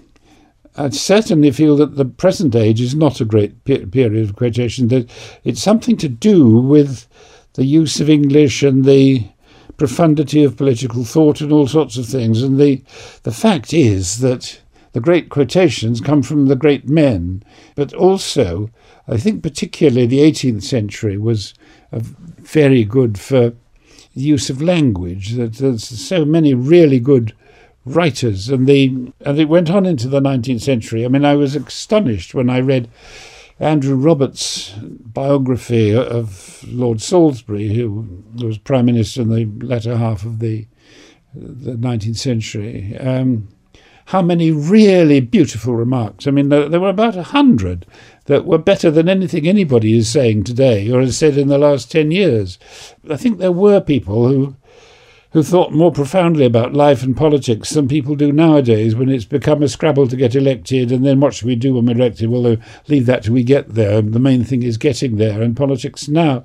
I 0.76 0.88
certainly 0.90 1.52
feel 1.52 1.76
that 1.76 1.96
the 1.96 2.04
present 2.04 2.56
age 2.56 2.80
is 2.80 2.94
not 2.94 3.20
a 3.20 3.24
great 3.24 3.64
pe- 3.64 3.86
period 3.86 4.28
of 4.28 4.36
quotation. 4.36 4.88
That 4.88 5.08
it's 5.44 5.62
something 5.62 5.96
to 5.98 6.08
do 6.08 6.58
with 6.58 7.06
the 7.54 7.64
use 7.64 8.00
of 8.00 8.10
English 8.10 8.62
and 8.62 8.84
the 8.84 9.28
profundity 9.76 10.42
of 10.42 10.56
political 10.56 11.04
thought 11.04 11.40
and 11.40 11.52
all 11.52 11.66
sorts 11.68 11.96
of 11.96 12.06
things. 12.06 12.42
And 12.42 12.58
the 12.58 12.82
the 13.22 13.32
fact 13.32 13.72
is 13.72 14.18
that 14.18 14.60
the 14.92 15.00
great 15.00 15.28
quotations 15.28 16.00
come 16.00 16.22
from 16.22 16.46
the 16.46 16.56
great 16.56 16.88
men, 16.88 17.42
but 17.76 17.92
also 17.94 18.70
I 19.06 19.16
think 19.16 19.42
particularly 19.42 20.06
the 20.06 20.20
18th 20.20 20.62
century 20.62 21.18
was 21.18 21.54
very 21.92 22.84
good 22.84 23.18
for 23.18 23.52
the 24.14 24.20
use 24.20 24.50
of 24.50 24.62
language. 24.62 25.32
That 25.32 25.54
there's 25.54 25.84
so 25.84 26.24
many 26.24 26.54
really 26.54 26.98
good 26.98 27.32
writers, 27.84 28.48
and 28.48 28.66
the 28.66 29.12
and 29.20 29.38
it 29.38 29.48
went 29.48 29.70
on 29.70 29.86
into 29.86 30.08
the 30.08 30.20
19th 30.20 30.62
century. 30.62 31.04
I 31.04 31.08
mean, 31.08 31.24
I 31.24 31.34
was 31.34 31.54
astonished 31.54 32.34
when 32.34 32.50
I 32.50 32.60
read 32.60 32.88
Andrew 33.60 33.96
Roberts' 33.96 34.74
biography 34.80 35.94
of 35.94 36.64
Lord 36.66 37.00
Salisbury, 37.00 37.74
who 37.74 38.22
was 38.36 38.58
prime 38.58 38.86
minister 38.86 39.22
in 39.22 39.30
the 39.30 39.66
latter 39.66 39.96
half 39.96 40.24
of 40.24 40.38
the 40.40 40.66
the 41.34 41.72
19th 41.72 42.16
century. 42.16 42.96
Um, 42.98 43.48
how 44.06 44.20
many 44.20 44.50
really 44.50 45.20
beautiful 45.20 45.74
remarks. 45.74 46.26
I 46.26 46.30
mean, 46.30 46.50
there, 46.50 46.68
there 46.68 46.80
were 46.80 46.90
about 46.90 47.16
a 47.16 47.22
hundred 47.22 47.86
that 48.26 48.44
were 48.44 48.58
better 48.58 48.90
than 48.90 49.08
anything 49.08 49.46
anybody 49.46 49.96
is 49.96 50.08
saying 50.08 50.44
today 50.44 50.90
or 50.90 51.00
has 51.00 51.16
said 51.16 51.38
in 51.38 51.48
the 51.48 51.58
last 51.58 51.90
10 51.90 52.10
years. 52.10 52.58
I 53.08 53.16
think 53.16 53.38
there 53.38 53.52
were 53.52 53.80
people 53.80 54.28
who 54.28 54.56
who 55.34 55.42
thought 55.42 55.72
more 55.72 55.90
profoundly 55.90 56.44
about 56.44 56.74
life 56.74 57.02
and 57.02 57.16
politics 57.16 57.70
than 57.70 57.88
people 57.88 58.14
do 58.14 58.30
nowadays 58.30 58.94
when 58.94 59.08
it's 59.08 59.24
become 59.24 59.64
a 59.64 59.68
scrabble 59.68 60.06
to 60.06 60.14
get 60.14 60.36
elected 60.36 60.92
and 60.92 61.04
then 61.04 61.18
what 61.18 61.34
should 61.34 61.46
we 61.46 61.56
do 61.56 61.74
when 61.74 61.86
we're 61.86 61.92
elected? 61.92 62.30
Well, 62.30 62.56
leave 62.86 63.06
that 63.06 63.24
till 63.24 63.34
we 63.34 63.42
get 63.42 63.74
there. 63.74 64.00
The 64.00 64.20
main 64.20 64.44
thing 64.44 64.62
is 64.62 64.78
getting 64.78 65.16
there. 65.16 65.42
And 65.42 65.56
politics 65.56 66.06
now 66.06 66.44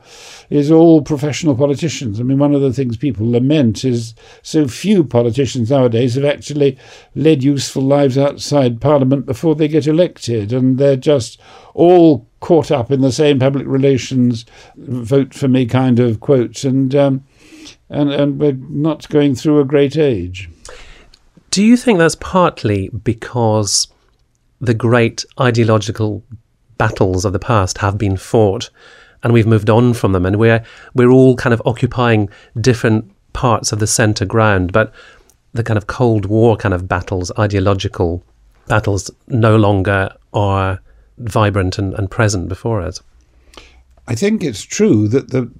is 0.49 0.71
all 0.71 1.03
professional 1.03 1.55
politicians. 1.55 2.19
I 2.19 2.23
mean, 2.23 2.39
one 2.39 2.55
of 2.55 2.61
the 2.61 2.73
things 2.73 2.97
people 2.97 3.29
lament 3.29 3.85
is 3.85 4.15
so 4.41 4.67
few 4.67 5.03
politicians 5.03 5.69
nowadays 5.69 6.15
have 6.15 6.25
actually 6.25 6.75
led 7.13 7.43
useful 7.43 7.83
lives 7.83 8.17
outside 8.17 8.81
Parliament 8.81 9.27
before 9.27 9.53
they 9.53 9.67
get 9.67 9.85
elected. 9.85 10.51
And 10.51 10.79
they're 10.79 10.95
just 10.95 11.39
all 11.75 12.27
caught 12.39 12.71
up 12.71 12.89
in 12.89 13.01
the 13.01 13.11
same 13.11 13.37
public 13.37 13.67
relations 13.67 14.45
vote 14.77 15.35
for 15.35 15.47
me 15.47 15.67
kind 15.67 15.99
of 15.99 16.21
quotes. 16.21 16.63
And, 16.63 16.95
um, 16.95 17.23
and, 17.89 18.11
and 18.11 18.39
we're 18.39 18.53
not 18.53 19.07
going 19.09 19.35
through 19.35 19.59
a 19.59 19.65
great 19.65 19.97
age. 19.97 20.49
Do 21.51 21.63
you 21.63 21.75
think 21.75 21.99
that's 21.99 22.15
partly 22.15 22.89
because 22.89 23.87
the 24.61 24.73
great 24.73 25.25
ideological 25.39 26.23
battles 26.77 27.25
of 27.25 27.33
the 27.33 27.39
past 27.39 27.79
have 27.79 27.97
been 27.97 28.17
fought 28.17 28.69
and 29.23 29.33
we've 29.33 29.47
moved 29.47 29.69
on 29.69 29.93
from 29.93 30.13
them 30.13 30.25
and 30.25 30.37
we're 30.37 30.63
we're 30.93 31.09
all 31.09 31.35
kind 31.35 31.53
of 31.53 31.61
occupying 31.65 32.29
different 32.59 33.11
parts 33.33 33.71
of 33.71 33.79
the 33.79 33.87
center 33.87 34.25
ground 34.25 34.71
but 34.71 34.93
the 35.53 35.63
kind 35.63 35.77
of 35.77 35.87
cold 35.87 36.25
war 36.25 36.55
kind 36.55 36.73
of 36.73 36.87
battles 36.87 37.31
ideological 37.37 38.23
battles 38.67 39.11
no 39.27 39.55
longer 39.55 40.09
are 40.33 40.79
vibrant 41.17 41.77
and, 41.77 41.93
and 41.95 42.09
present 42.09 42.47
before 42.47 42.81
us 42.81 43.01
i 44.07 44.15
think 44.15 44.41
it's 44.41 44.63
true 44.63 45.07
that 45.07 45.31
the 45.31 45.51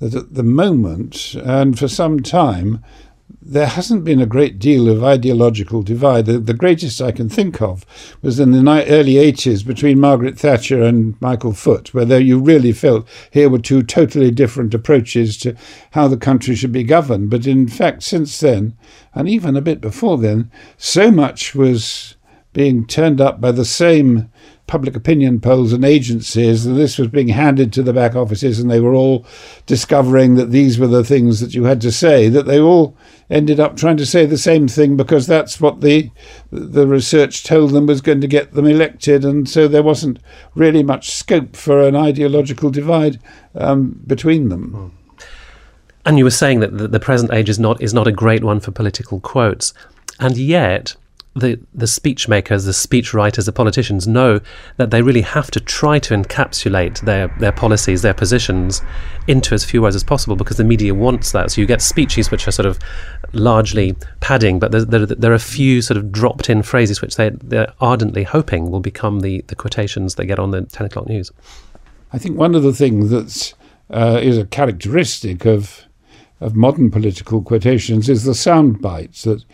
that 0.00 0.14
at 0.14 0.34
the 0.34 0.42
moment, 0.42 1.34
and 1.34 1.78
for 1.78 1.88
some 1.88 2.20
time, 2.20 2.82
there 3.42 3.66
hasn't 3.66 4.04
been 4.04 4.20
a 4.20 4.26
great 4.26 4.58
deal 4.58 4.88
of 4.88 5.04
ideological 5.04 5.82
divide. 5.82 6.26
The, 6.26 6.38
the, 6.38 6.54
greatest 6.54 7.00
I 7.00 7.12
can 7.12 7.28
think 7.28 7.62
of 7.62 7.86
was 8.22 8.38
in 8.40 8.50
the 8.50 8.84
early 8.88 9.14
80s 9.14 9.64
between 9.64 10.00
Margaret 10.00 10.38
Thatcher 10.38 10.82
and 10.82 11.20
Michael 11.20 11.52
Foot, 11.52 11.94
where 11.94 12.04
there 12.04 12.20
you 12.20 12.38
really 12.38 12.72
felt 12.72 13.08
here 13.30 13.48
were 13.48 13.58
two 13.58 13.82
totally 13.82 14.30
different 14.30 14.74
approaches 14.74 15.36
to 15.38 15.56
how 15.92 16.08
the 16.08 16.16
country 16.16 16.54
should 16.54 16.72
be 16.72 16.84
governed. 16.84 17.30
But 17.30 17.46
in 17.46 17.68
fact, 17.68 18.02
since 18.02 18.38
then, 18.40 18.76
and 19.14 19.28
even 19.28 19.56
a 19.56 19.62
bit 19.62 19.80
before 19.80 20.18
then, 20.18 20.50
so 20.76 21.10
much 21.10 21.54
was 21.54 22.16
being 22.52 22.86
turned 22.86 23.20
up 23.20 23.40
by 23.40 23.52
the 23.52 23.64
same 23.64 24.30
public 24.70 24.94
opinion 24.94 25.40
polls 25.40 25.72
and 25.72 25.84
agencies, 25.84 26.64
and 26.64 26.76
this 26.76 26.96
was 26.96 27.08
being 27.08 27.26
handed 27.26 27.72
to 27.72 27.82
the 27.82 27.92
back 27.92 28.14
offices, 28.14 28.60
and 28.60 28.70
they 28.70 28.78
were 28.78 28.94
all 28.94 29.26
discovering 29.66 30.36
that 30.36 30.52
these 30.52 30.78
were 30.78 30.86
the 30.86 31.02
things 31.02 31.40
that 31.40 31.54
you 31.54 31.64
had 31.64 31.80
to 31.80 31.90
say. 31.90 32.28
That 32.28 32.46
they 32.46 32.60
all 32.60 32.96
ended 33.28 33.58
up 33.58 33.76
trying 33.76 33.96
to 33.96 34.06
say 34.06 34.26
the 34.26 34.38
same 34.38 34.68
thing 34.68 34.96
because 34.96 35.26
that's 35.26 35.60
what 35.60 35.80
the 35.80 36.12
the 36.52 36.86
research 36.86 37.42
told 37.42 37.72
them 37.72 37.86
was 37.86 38.00
going 38.00 38.20
to 38.20 38.28
get 38.28 38.52
them 38.52 38.64
elected, 38.64 39.24
and 39.24 39.48
so 39.48 39.66
there 39.66 39.82
wasn't 39.82 40.20
really 40.54 40.84
much 40.84 41.10
scope 41.10 41.56
for 41.56 41.82
an 41.82 41.96
ideological 41.96 42.70
divide 42.70 43.18
um, 43.56 44.00
between 44.06 44.50
them. 44.50 44.96
And 46.06 46.16
you 46.16 46.22
were 46.22 46.30
saying 46.30 46.60
that 46.60 46.92
the 46.92 47.00
present 47.00 47.32
age 47.32 47.48
is 47.48 47.58
not 47.58 47.82
is 47.82 47.92
not 47.92 48.06
a 48.06 48.12
great 48.12 48.44
one 48.44 48.60
for 48.60 48.70
political 48.70 49.18
quotes, 49.18 49.74
and 50.20 50.36
yet 50.36 50.94
the, 51.34 51.60
the 51.72 51.86
speech 51.86 52.28
makers, 52.28 52.64
the 52.64 52.72
speech 52.72 53.14
writers, 53.14 53.46
the 53.46 53.52
politicians 53.52 54.08
know 54.08 54.40
that 54.78 54.90
they 54.90 55.00
really 55.00 55.20
have 55.20 55.50
to 55.52 55.60
try 55.60 55.98
to 56.00 56.14
encapsulate 56.14 57.00
their, 57.02 57.28
their 57.38 57.52
policies, 57.52 58.02
their 58.02 58.14
positions 58.14 58.82
into 59.28 59.54
as 59.54 59.64
few 59.64 59.80
words 59.82 59.94
as 59.94 60.02
possible 60.02 60.34
because 60.34 60.56
the 60.56 60.64
media 60.64 60.92
wants 60.92 61.30
that. 61.32 61.52
So 61.52 61.60
you 61.60 61.66
get 61.66 61.82
speeches 61.82 62.30
which 62.30 62.48
are 62.48 62.52
sort 62.52 62.66
of 62.66 62.80
largely 63.32 63.94
padding, 64.18 64.58
but 64.58 64.72
there, 64.72 64.84
there, 64.84 65.06
there 65.06 65.30
are 65.30 65.36
a 65.36 65.38
few 65.38 65.82
sort 65.82 65.96
of 65.98 66.10
dropped 66.10 66.50
in 66.50 66.62
phrases 66.62 67.00
which 67.00 67.14
they, 67.14 67.30
they're 67.30 67.72
ardently 67.80 68.24
hoping 68.24 68.70
will 68.70 68.80
become 68.80 69.20
the, 69.20 69.42
the 69.46 69.54
quotations 69.54 70.16
they 70.16 70.26
get 70.26 70.40
on 70.40 70.50
the 70.50 70.62
10 70.62 70.86
o'clock 70.86 71.06
news. 71.06 71.30
I 72.12 72.18
think 72.18 72.36
one 72.36 72.56
of 72.56 72.64
the 72.64 72.72
things 72.72 73.10
that 73.10 73.54
uh, 73.90 74.18
is 74.20 74.36
a 74.36 74.46
characteristic 74.46 75.44
of 75.44 75.86
of 76.40 76.56
modern 76.56 76.90
political 76.90 77.42
quotations 77.42 78.08
is 78.08 78.24
the 78.24 78.34
sound 78.34 78.80
bites 78.80 79.24
that 79.24 79.44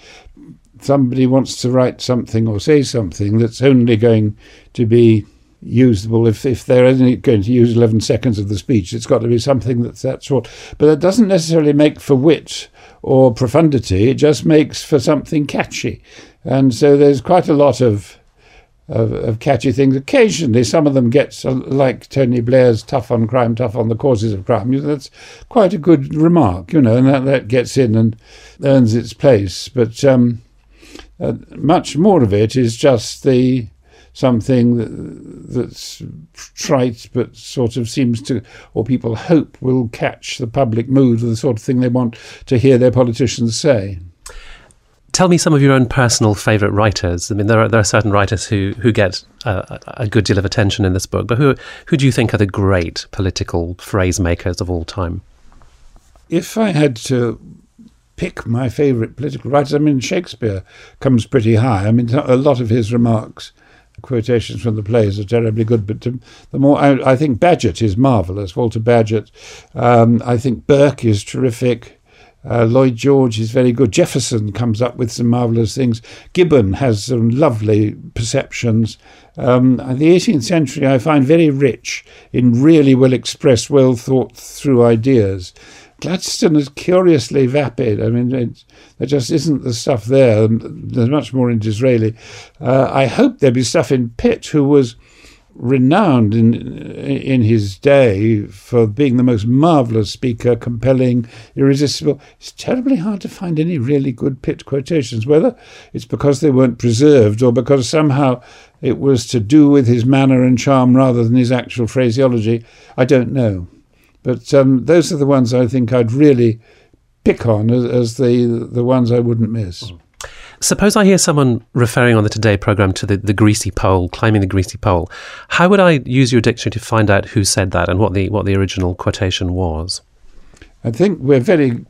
somebody 0.80 1.26
wants 1.26 1.60
to 1.62 1.70
write 1.70 2.00
something 2.00 2.46
or 2.46 2.60
say 2.60 2.82
something 2.82 3.38
that's 3.38 3.62
only 3.62 3.96
going 3.96 4.36
to 4.74 4.86
be 4.86 5.26
usable 5.62 6.26
if, 6.26 6.46
if 6.46 6.64
they're 6.64 6.86
only 6.86 7.16
going 7.16 7.42
to 7.42 7.52
use 7.52 7.76
11 7.76 8.00
seconds 8.00 8.38
of 8.38 8.48
the 8.48 8.58
speech. 8.58 8.92
It's 8.92 9.06
got 9.06 9.20
to 9.20 9.28
be 9.28 9.38
something 9.38 9.82
that's 9.82 10.02
that 10.02 10.22
short. 10.22 10.48
But 10.78 10.88
it 10.88 11.00
doesn't 11.00 11.28
necessarily 11.28 11.72
make 11.72 12.00
for 12.00 12.14
wit 12.14 12.68
or 13.02 13.32
profundity, 13.32 14.08
it 14.10 14.14
just 14.14 14.44
makes 14.44 14.84
for 14.84 14.98
something 14.98 15.46
catchy. 15.46 16.02
And 16.44 16.74
so 16.74 16.96
there's 16.96 17.20
quite 17.20 17.48
a 17.48 17.54
lot 17.54 17.80
of, 17.80 18.18
of, 18.88 19.12
of 19.12 19.38
catchy 19.38 19.72
things. 19.72 19.96
Occasionally, 19.96 20.64
some 20.64 20.86
of 20.86 20.94
them 20.94 21.10
get 21.10 21.44
like 21.44 22.08
Tony 22.08 22.40
Blair's 22.40 22.82
tough 22.82 23.10
on 23.10 23.26
crime, 23.26 23.54
tough 23.54 23.76
on 23.76 23.88
the 23.88 23.96
causes 23.96 24.32
of 24.32 24.46
crime. 24.46 24.72
That's 24.72 25.10
quite 25.48 25.72
a 25.72 25.78
good 25.78 26.14
remark, 26.14 26.72
you 26.72 26.80
know, 26.82 26.96
and 26.96 27.06
that, 27.06 27.24
that 27.24 27.48
gets 27.48 27.76
in 27.76 27.94
and 27.94 28.16
earns 28.64 28.94
its 28.94 29.12
place. 29.12 29.68
But 29.68 30.04
um, 30.04 30.42
uh, 31.20 31.34
much 31.56 31.96
more 31.96 32.22
of 32.22 32.32
it 32.32 32.56
is 32.56 32.76
just 32.76 33.22
the 33.22 33.68
something 34.16 34.78
that, 34.78 35.52
that's 35.52 36.02
trite 36.54 37.06
but 37.12 37.36
sort 37.36 37.76
of 37.76 37.86
seems 37.86 38.22
to, 38.22 38.40
or 38.72 38.82
people 38.82 39.14
hope 39.14 39.58
will 39.60 39.88
catch 39.88 40.38
the 40.38 40.46
public 40.46 40.88
mood 40.88 41.22
of 41.22 41.28
the 41.28 41.36
sort 41.36 41.58
of 41.58 41.62
thing 41.62 41.80
they 41.80 41.88
want 41.88 42.16
to 42.46 42.56
hear 42.56 42.78
their 42.78 42.90
politicians 42.90 43.58
say. 43.58 43.98
Tell 45.12 45.28
me 45.28 45.36
some 45.36 45.52
of 45.52 45.60
your 45.60 45.72
own 45.72 45.86
personal 45.86 46.34
favourite 46.34 46.72
writers. 46.72 47.30
I 47.30 47.34
mean, 47.34 47.46
there 47.46 47.60
are 47.60 47.68
there 47.68 47.80
are 47.80 47.84
certain 47.84 48.10
writers 48.10 48.46
who 48.46 48.74
who 48.80 48.92
get 48.92 49.22
a, 49.44 49.78
a 49.98 50.08
good 50.08 50.24
deal 50.24 50.38
of 50.38 50.44
attention 50.44 50.84
in 50.84 50.92
this 50.94 51.06
book, 51.06 51.26
but 51.26 51.38
who 51.38 51.54
who 51.86 51.96
do 51.96 52.04
you 52.04 52.12
think 52.12 52.34
are 52.34 52.38
the 52.38 52.46
great 52.46 53.06
political 53.12 53.74
phrase 53.74 54.20
makers 54.20 54.60
of 54.60 54.70
all 54.70 54.84
time? 54.84 55.22
If 56.28 56.58
I 56.58 56.70
had 56.70 56.96
to 56.96 57.40
pick 58.16 58.46
my 58.46 58.68
favourite 58.68 59.16
political 59.16 59.50
writers. 59.50 59.74
I 59.74 59.78
mean, 59.78 60.00
Shakespeare 60.00 60.64
comes 61.00 61.26
pretty 61.26 61.54
high. 61.56 61.86
I 61.86 61.92
mean, 61.92 62.12
a 62.14 62.36
lot 62.36 62.60
of 62.60 62.70
his 62.70 62.92
remarks, 62.92 63.52
quotations 64.02 64.62
from 64.62 64.76
the 64.76 64.82
plays, 64.82 65.18
are 65.18 65.24
terribly 65.24 65.64
good. 65.64 65.86
But 65.86 66.00
to, 66.02 66.18
the 66.50 66.58
more, 66.58 66.78
I, 66.78 67.12
I, 67.12 67.16
think 67.16 67.38
Bagehot 67.38 67.82
is 67.82 67.96
marvellous. 67.96 68.56
Walter 68.56 68.80
Bagehot. 68.80 69.30
Um, 69.74 70.22
I 70.24 70.36
think 70.36 70.66
Burke 70.66 71.04
is 71.04 71.22
terrific. 71.22 72.00
Uh, 72.48 72.64
Lloyd 72.64 72.94
George 72.94 73.40
is 73.40 73.50
very 73.50 73.72
good. 73.72 73.90
Jefferson 73.90 74.52
comes 74.52 74.80
up 74.80 74.96
with 74.96 75.10
some 75.10 75.26
marvellous 75.26 75.74
things. 75.74 76.00
Gibbon 76.32 76.74
has 76.74 77.04
some 77.04 77.30
lovely 77.30 77.96
perceptions. 78.14 78.98
Um, 79.36 79.76
the 79.76 80.14
18th 80.14 80.44
century 80.44 80.86
I 80.86 80.98
find 80.98 81.24
very 81.24 81.50
rich 81.50 82.04
in 82.32 82.62
really 82.62 82.94
well 82.94 83.12
expressed, 83.12 83.68
well 83.68 83.96
thought 83.96 84.36
through 84.36 84.84
ideas. 84.84 85.52
Gladstone 86.00 86.56
is 86.56 86.68
curiously 86.68 87.46
vapid. 87.46 88.02
I 88.02 88.10
mean, 88.10 88.28
there 88.98 89.06
just 89.06 89.30
isn't 89.30 89.62
the 89.62 89.72
stuff 89.72 90.04
there. 90.04 90.46
There's 90.48 91.08
much 91.08 91.32
more 91.32 91.50
in 91.50 91.58
Disraeli. 91.58 92.14
Uh, 92.60 92.90
I 92.92 93.06
hope 93.06 93.38
there'll 93.38 93.54
be 93.54 93.62
stuff 93.62 93.90
in 93.90 94.10
Pitt, 94.10 94.46
who 94.46 94.64
was 94.64 94.96
renowned 95.58 96.34
in 96.34 96.52
in 96.52 97.42
his 97.42 97.78
day 97.78 98.42
for 98.46 98.86
being 98.86 99.16
the 99.16 99.22
most 99.22 99.46
marvellous 99.46 100.10
speaker, 100.10 100.54
compelling, 100.54 101.26
irresistible. 101.54 102.20
It's 102.38 102.52
terribly 102.52 102.96
hard 102.96 103.22
to 103.22 103.28
find 103.28 103.58
any 103.58 103.78
really 103.78 104.12
good 104.12 104.42
Pitt 104.42 104.66
quotations, 104.66 105.26
whether 105.26 105.56
it's 105.94 106.04
because 106.04 106.40
they 106.40 106.50
weren't 106.50 106.78
preserved 106.78 107.42
or 107.42 107.52
because 107.52 107.88
somehow 107.88 108.42
it 108.82 108.98
was 108.98 109.26
to 109.28 109.40
do 109.40 109.70
with 109.70 109.86
his 109.86 110.04
manner 110.04 110.44
and 110.44 110.58
charm 110.58 110.94
rather 110.94 111.24
than 111.24 111.36
his 111.36 111.52
actual 111.52 111.86
phraseology. 111.86 112.64
I 112.98 113.06
don't 113.06 113.32
know. 113.32 113.66
But 114.26 114.52
um, 114.54 114.86
those 114.86 115.12
are 115.12 115.16
the 115.16 115.24
ones 115.24 115.54
I 115.54 115.68
think 115.68 115.92
I'd 115.92 116.10
really 116.10 116.58
pick 117.22 117.46
on 117.46 117.70
as, 117.70 117.84
as 117.84 118.16
the, 118.16 118.68
the 118.68 118.82
ones 118.82 119.12
I 119.12 119.20
wouldn't 119.20 119.50
miss. 119.50 119.84
Mm. 119.84 120.00
Suppose 120.60 120.96
I 120.96 121.04
hear 121.04 121.16
someone 121.16 121.64
referring 121.74 122.16
on 122.16 122.24
the 122.24 122.28
Today 122.28 122.56
programme 122.56 122.92
to 122.94 123.06
the, 123.06 123.18
the 123.18 123.32
greasy 123.32 123.70
pole, 123.70 124.08
climbing 124.08 124.40
the 124.40 124.48
greasy 124.48 124.78
pole. 124.78 125.08
How 125.46 125.68
would 125.68 125.78
I 125.78 126.00
use 126.04 126.32
your 126.32 126.40
dictionary 126.40 126.72
to 126.72 126.80
find 126.80 127.08
out 127.08 127.26
who 127.26 127.44
said 127.44 127.70
that 127.70 127.88
and 127.88 128.00
what 128.00 128.14
the, 128.14 128.28
what 128.30 128.46
the 128.46 128.56
original 128.56 128.96
quotation 128.96 129.52
was? 129.52 130.00
I 130.82 130.90
think 130.90 131.20
we're 131.20 131.38
very 131.38 131.84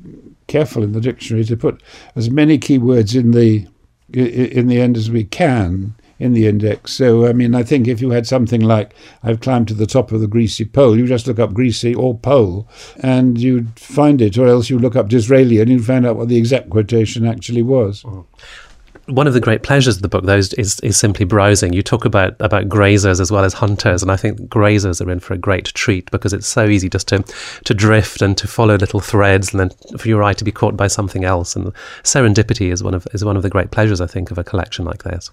careful 0.47 0.83
in 0.83 0.93
the 0.93 1.01
dictionary 1.01 1.45
to 1.47 1.57
put 1.57 1.83
as 2.17 2.29
many 2.29 2.59
keywords 2.59 3.19
in 3.19 3.31
the 3.31 3.67
in 4.13 4.69
the 4.69 4.81
end 4.81 4.97
as 4.97 5.11
we 5.11 5.25
can 5.25 5.95
in 6.19 6.33
the 6.33 6.47
index. 6.47 6.93
So, 6.93 7.27
I 7.27 7.33
mean, 7.33 7.55
I 7.55 7.63
think 7.63 7.89
if 7.89 8.01
you 8.01 8.11
had 8.11 8.27
something 8.27 8.61
like, 8.61 8.95
I've 9.23 9.41
climbed 9.41 9.69
to 9.69 9.75
the 9.75 9.87
top 9.87 10.13
of 10.13 10.21
the 10.21 10.27
greasy 10.27 10.65
pole, 10.65 10.97
you 10.97 11.07
just 11.07 11.27
look 11.27 11.39
up 11.39 11.53
greasy 11.53 11.95
or 11.95 12.17
pole 12.17 12.69
and 13.01 13.39
you'd 13.39 13.79
find 13.79 14.21
it, 14.23 14.39
or 14.39 14.47
else 14.47 14.71
you 14.71 14.79
look 14.79 14.97
up 14.97 15.09
Disraeli 15.09 15.61
and 15.61 15.71
you'd 15.71 15.85
find 15.85 16.07
out 16.07 16.17
what 16.17 16.29
the 16.29 16.39
exact 16.39 16.71
quotation 16.71 17.27
actually 17.27 17.63
was. 17.63 18.03
Oh. 18.05 18.27
One 19.09 19.29
of 19.29 19.35
the 19.35 19.41
great 19.41 19.63
pleasures 19.63 19.97
of 19.97 20.03
the 20.03 20.09
book, 20.09 20.25
though, 20.25 20.37
is, 20.37 20.53
is, 20.55 20.81
is 20.81 20.97
simply 20.97 21.25
browsing. 21.25 21.73
You 21.73 21.83
talk 21.83 22.05
about, 22.05 22.35
about 22.41 22.69
grazers 22.69 23.21
as 23.21 23.31
well 23.31 23.45
as 23.45 23.53
hunters, 23.55 24.03
and 24.03 24.11
I 24.11 24.17
think 24.17 24.41
grazers 24.49 25.01
are 25.01 25.09
in 25.09 25.21
for 25.21 25.33
a 25.33 25.39
great 25.39 25.67
treat 25.67 26.11
because 26.11 26.33
it's 26.33 26.49
so 26.49 26.67
easy 26.67 26.89
just 26.89 27.07
to, 27.09 27.23
to 27.65 27.73
drift 27.73 28.21
and 28.21 28.37
to 28.37 28.49
follow 28.49 28.75
little 28.75 28.99
threads, 28.99 29.53
and 29.53 29.61
then 29.61 29.71
for 29.97 30.09
your 30.09 30.25
eye 30.25 30.33
to 30.33 30.43
be 30.43 30.51
caught 30.51 30.77
by 30.77 30.89
something 30.89 31.25
else. 31.25 31.55
And 31.55 31.73
serendipity 32.03 32.73
is 32.73 32.83
one 32.83 32.95
of 32.95 33.07
is 33.13 33.25
one 33.25 33.37
of 33.37 33.45
the 33.45 33.51
great 33.51 33.71
pleasures, 33.71 34.01
I 34.01 34.09
think, 34.09 34.33
of 34.33 34.39
a 34.39 34.45
collection 34.45 34.85
like 34.85 35.05
this. 35.05 35.31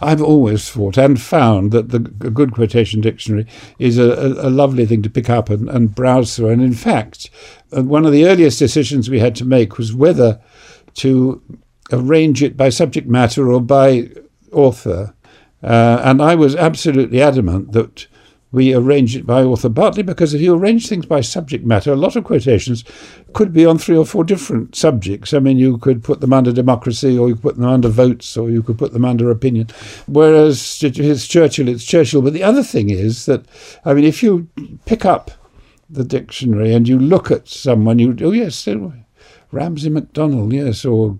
I've 0.00 0.22
always 0.22 0.70
thought 0.70 0.96
and 0.96 1.20
found 1.20 1.72
that 1.72 1.90
the 1.90 1.98
a 2.26 2.30
good 2.30 2.52
quotation 2.52 3.00
dictionary 3.00 3.46
is 3.78 3.98
a, 3.98 4.10
a, 4.10 4.48
a 4.48 4.50
lovely 4.50 4.86
thing 4.86 5.02
to 5.02 5.10
pick 5.10 5.30
up 5.30 5.50
and, 5.50 5.68
and 5.68 5.94
browse 5.94 6.36
through. 6.36 6.48
And 6.48 6.62
in 6.62 6.74
fact, 6.74 7.30
uh, 7.76 7.82
one 7.82 8.06
of 8.06 8.12
the 8.12 8.26
earliest 8.26 8.58
decisions 8.58 9.08
we 9.08 9.20
had 9.20 9.34
to 9.36 9.44
make 9.44 9.78
was 9.78 9.94
whether 9.94 10.40
to 10.94 11.42
arrange 11.92 12.42
it 12.42 12.56
by 12.56 12.68
subject 12.68 13.06
matter 13.06 13.50
or 13.52 13.60
by 13.60 14.08
author. 14.52 15.14
Uh, 15.62 16.00
and 16.04 16.22
I 16.22 16.34
was 16.34 16.54
absolutely 16.54 17.20
adamant 17.20 17.72
that 17.72 18.06
we 18.56 18.72
arrange 18.72 19.14
it 19.14 19.26
by 19.26 19.42
author, 19.42 19.68
partly 19.68 20.02
because 20.02 20.32
if 20.32 20.40
you 20.40 20.54
arrange 20.54 20.88
things 20.88 21.04
by 21.04 21.20
subject 21.20 21.66
matter, 21.66 21.92
a 21.92 21.96
lot 21.96 22.16
of 22.16 22.24
quotations 22.24 22.84
could 23.34 23.52
be 23.52 23.66
on 23.66 23.76
three 23.76 23.98
or 23.98 24.06
four 24.06 24.24
different 24.24 24.74
subjects. 24.74 25.34
I 25.34 25.40
mean, 25.40 25.58
you 25.58 25.76
could 25.76 26.02
put 26.02 26.22
them 26.22 26.32
under 26.32 26.50
democracy, 26.50 27.18
or 27.18 27.28
you 27.28 27.34
could 27.34 27.42
put 27.42 27.56
them 27.56 27.66
under 27.66 27.90
votes, 27.90 28.34
or 28.34 28.48
you 28.48 28.62
could 28.62 28.78
put 28.78 28.94
them 28.94 29.04
under 29.04 29.30
opinion. 29.30 29.68
Whereas 30.06 30.82
it's 30.82 31.26
Churchill, 31.26 31.68
it's 31.68 31.84
Churchill. 31.84 32.22
But 32.22 32.32
the 32.32 32.44
other 32.44 32.62
thing 32.62 32.88
is 32.88 33.26
that, 33.26 33.44
I 33.84 33.92
mean, 33.92 34.04
if 34.04 34.22
you 34.22 34.48
pick 34.86 35.04
up 35.04 35.32
the 35.90 36.02
dictionary 36.04 36.72
and 36.72 36.88
you 36.88 36.98
look 36.98 37.30
at 37.30 37.48
someone, 37.48 37.98
you, 37.98 38.16
oh, 38.22 38.32
yes, 38.32 38.66
Ramsay 39.52 39.90
MacDonald, 39.90 40.54
yes, 40.54 40.86
or 40.86 41.18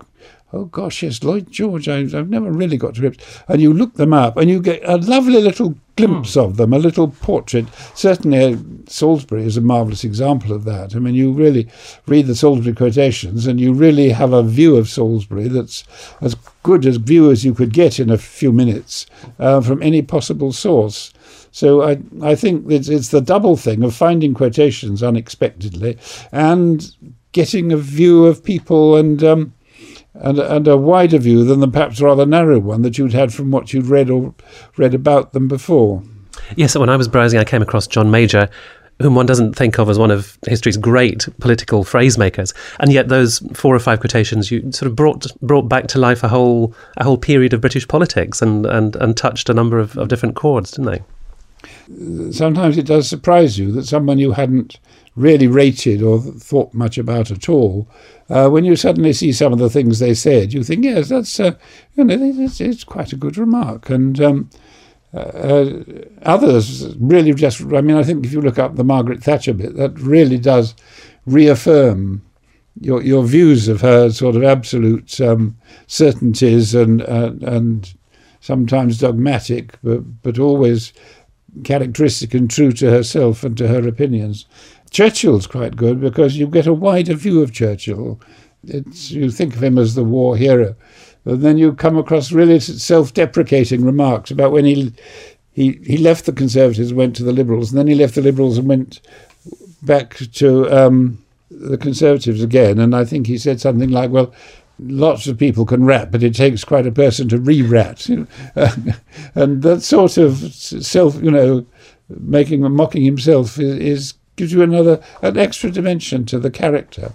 oh 0.55 0.65
gosh, 0.65 1.03
yes, 1.03 1.23
Lloyd 1.23 1.51
George, 1.51 1.87
I, 1.87 1.99
have 1.99 2.31
never 2.31 2.51
really 2.51 2.79
got 2.79 2.95
to 2.95 3.01
grips. 3.03 3.43
And 3.47 3.61
you 3.61 3.75
look 3.75 3.97
them 3.97 4.15
up 4.15 4.39
and 4.39 4.49
you 4.49 4.63
get 4.63 4.81
a 4.89 4.97
lovely 4.97 5.43
little 5.43 5.77
glimpse 5.97 6.37
mm. 6.37 6.45
of 6.45 6.57
them, 6.57 6.73
a 6.73 6.79
little 6.79 7.09
portrait. 7.09 7.67
Certainly, 7.95 8.55
uh, 8.55 8.57
Salisbury 8.87 9.45
is 9.45 9.57
a 9.57 9.61
marvellous 9.61 10.05
example 10.05 10.53
of 10.53 10.65
that. 10.65 10.95
I 10.95 10.99
mean, 10.99 11.15
you 11.15 11.33
really 11.33 11.69
read 12.07 12.27
the 12.27 12.35
Salisbury 12.35 12.75
quotations 12.75 13.47
and 13.47 13.61
you 13.61 13.73
really 13.73 14.11
have 14.11 14.33
a 14.33 14.43
view 14.43 14.77
of 14.77 14.89
Salisbury 14.89 15.49
that's 15.49 15.85
as 16.21 16.37
good 16.63 16.87
a 16.87 16.99
view 16.99 17.31
as 17.31 17.45
you 17.45 17.55
could 17.55 17.73
get 17.73 17.99
in 17.99 18.11
a 18.11 18.19
few 18.19 18.53
minutes 18.53 19.07
uh, 19.39 19.61
from 19.61 19.83
any 19.83 20.03
possible 20.03 20.53
source. 20.53 21.13
So 21.51 21.83
I, 21.83 21.99
I 22.23 22.35
think 22.35 22.71
it's, 22.71 22.89
it's 22.89 23.09
the 23.09 23.21
double 23.21 23.57
thing 23.57 23.83
of 23.83 23.95
finding 23.95 24.35
quotations 24.35 25.03
unexpectedly 25.03 25.97
and 26.31 26.95
getting 27.33 27.73
a 27.73 27.77
view 27.77 28.27
of 28.27 28.45
people 28.45 28.97
and 28.97 29.23
um, 29.25 29.55
and, 30.21 30.39
and 30.39 30.69
a 30.69 30.77
wider 30.77 31.19
view 31.19 31.45
than 31.45 31.61
the 31.61 31.69
perhaps 31.69 32.01
rather 32.01 32.27
narrow 32.27 32.59
one 32.59 32.83
that 32.83 32.99
you'd 32.99 33.13
had 33.13 33.33
from 33.33 33.51
what 33.51 33.73
you'd 33.73 33.87
read 33.87 34.11
or 34.11 34.35
read 34.77 34.95
about 34.95 35.33
them 35.33 35.49
before. 35.49 36.03
Yes, 36.57 36.77
when 36.77 36.89
I 36.89 36.97
was 36.97 37.09
browsing, 37.09 37.39
I 37.41 37.45
came 37.45 37.63
across 37.63 37.87
John 37.87 38.11
Major, 38.11 38.49
whom 39.01 39.15
one 39.15 39.27
doesn't 39.27 39.55
think 39.55 39.79
of 39.79 39.91
as 39.91 39.99
one 39.99 40.11
of 40.11 40.39
history's 40.47 40.77
great 40.77 41.29
political 41.41 41.85
phrase 41.85 42.17
makers, 42.17 42.55
and 42.81 42.93
yet 42.93 43.09
those 43.09 43.41
four 43.55 43.75
or 43.75 43.79
five 43.79 44.01
quotations 44.01 44.51
you 44.51 44.73
sort 44.73 44.89
of 44.89 44.97
brought 44.97 45.27
brought 45.41 45.69
back 45.69 45.87
to 45.89 45.99
life 45.99 46.23
a 46.23 46.29
whole 46.29 46.75
a 46.97 47.05
whole 47.05 47.19
period 47.19 47.53
of 47.53 47.61
British 47.61 47.87
politics 47.87 48.41
and 48.41 48.67
and, 48.67 48.97
and 48.97 49.17
touched 49.17 49.49
a 49.49 49.55
number 49.55 49.79
of, 49.79 49.97
of 49.99 50.09
different 50.09 50.37
chords, 50.37 50.71
didn't 50.71 50.91
they? 50.91 51.03
Sometimes 52.33 52.79
it 52.79 52.87
does 52.87 53.09
surprise 53.09 53.59
you 53.59 53.73
that 53.73 53.87
someone 53.87 54.19
you 54.19 54.33
hadn't 54.33 54.79
really 55.17 55.47
rated 55.49 56.03
or 56.03 56.21
thought 56.21 56.73
much 56.75 56.99
about 56.99 57.31
at 57.31 57.49
all 57.49 57.89
uh, 58.29 58.49
when 58.49 58.65
you 58.65 58.77
suddenly 58.77 59.13
see 59.13 59.33
some 59.33 59.53
of 59.53 59.59
the 59.59 59.71
things 59.71 59.99
they 59.99 60.15
said, 60.15 60.53
you 60.53 60.63
think, 60.63 60.85
yes, 60.85 61.09
that's 61.09 61.41
uh, 61.41 61.55
you 61.95 62.05
know, 62.05 62.17
it's, 62.21 62.61
it's, 62.61 62.85
quite 62.85 63.13
a 63.13 63.17
good 63.17 63.39
remark. 63.39 63.89
And 63.89 64.21
um, 64.21 64.51
uh, 65.15 65.19
uh, 65.19 65.83
others 66.23 66.95
really 66.99 67.33
just, 67.33 67.61
I 67.73 67.81
mean, 67.81 67.97
I 67.97 68.03
think 68.03 68.27
if 68.27 68.33
you 68.33 68.41
look 68.41 68.59
up 68.59 68.77
the 68.77 68.85
Margaret 68.85 69.23
Thatcher 69.23 69.55
bit, 69.55 69.77
that 69.77 69.99
really 69.99 70.39
does 70.39 70.75
reaffirm 71.25 72.23
your 72.81 73.03
your 73.03 73.25
views 73.25 73.69
of 73.69 73.81
her 73.81 74.11
sort 74.11 74.37
of 74.37 74.45
absolute 74.45 75.19
um, 75.21 75.57
certainties 75.87 76.75
and 76.75 77.01
and 77.01 77.95
sometimes 78.41 78.99
dogmatic, 78.99 79.79
but 79.83 80.01
but 80.23 80.39
always 80.39 80.93
characteristic 81.65 82.35
and 82.35 82.51
true 82.51 82.73
to 82.73 82.91
herself 82.91 83.43
and 83.45 83.57
to 83.57 83.69
her 83.69 83.89
opinions. 83.89 84.47
Churchill's 84.91 85.47
quite 85.47 85.77
good 85.77 86.01
because 86.01 86.37
you 86.37 86.47
get 86.47 86.67
a 86.67 86.73
wider 86.73 87.15
view 87.15 87.43
of 87.43 87.53
Churchill. 87.53 88.21
It's, 88.65 89.11
you 89.11 89.31
think 89.31 89.55
of 89.55 89.63
him 89.63 89.79
as 89.79 89.95
the 89.95 90.05
war 90.05 90.37
hero, 90.37 90.75
and 91.25 91.43
then 91.43 91.59
you 91.59 91.73
come 91.75 91.97
across 91.97 92.33
really 92.33 92.59
self-deprecating 92.61 93.85
remarks 93.85 94.31
about 94.31 94.53
when 94.53 94.65
he 94.65 94.93
he 95.53 95.79
he 95.85 95.97
left 95.97 96.27
the 96.27 96.33
Conservatives, 96.33 96.93
went 96.93 97.17
to 97.17 97.25
the 97.25 97.33
Liberals, 97.33 97.71
and 97.71 97.79
then 97.79 97.87
he 97.87 97.95
left 97.95 98.15
the 98.15 98.23
Liberals 98.23 98.59
and 98.59 98.69
went 98.69 99.01
back 99.83 100.17
to 100.33 100.71
um, 100.71 101.23
the 101.51 101.79
Conservatives 101.79 102.43
again. 102.43 102.79
And 102.79 102.95
I 102.95 103.05
think 103.05 103.27
he 103.27 103.39
said 103.39 103.61
something 103.61 103.91
like, 103.91 104.11
"Well." 104.11 104.33
Lots 104.79 105.27
of 105.27 105.39
people 105.39 105.65
can 105.65 105.87
rat, 105.87 106.13
but 106.13 106.23
it 106.23 106.35
takes 106.35 106.63
quite 106.63 106.87
a 106.87 106.93
person 106.93 107.31
to 107.31 107.39
re-rat, 107.39 108.07
and 109.35 109.63
that 109.63 109.81
sort 109.81 110.19
of 110.19 110.37
self, 110.53 111.15
you 111.23 111.31
know, 111.31 111.65
making 112.09 112.61
mocking 112.61 113.03
himself 113.03 113.59
is 113.59 114.13
gives 114.37 114.53
you 114.53 114.63
another 114.63 115.03
an 115.23 115.37
extra 115.37 115.71
dimension 115.71 116.25
to 116.27 116.39
the 116.39 116.51
character. 116.51 117.13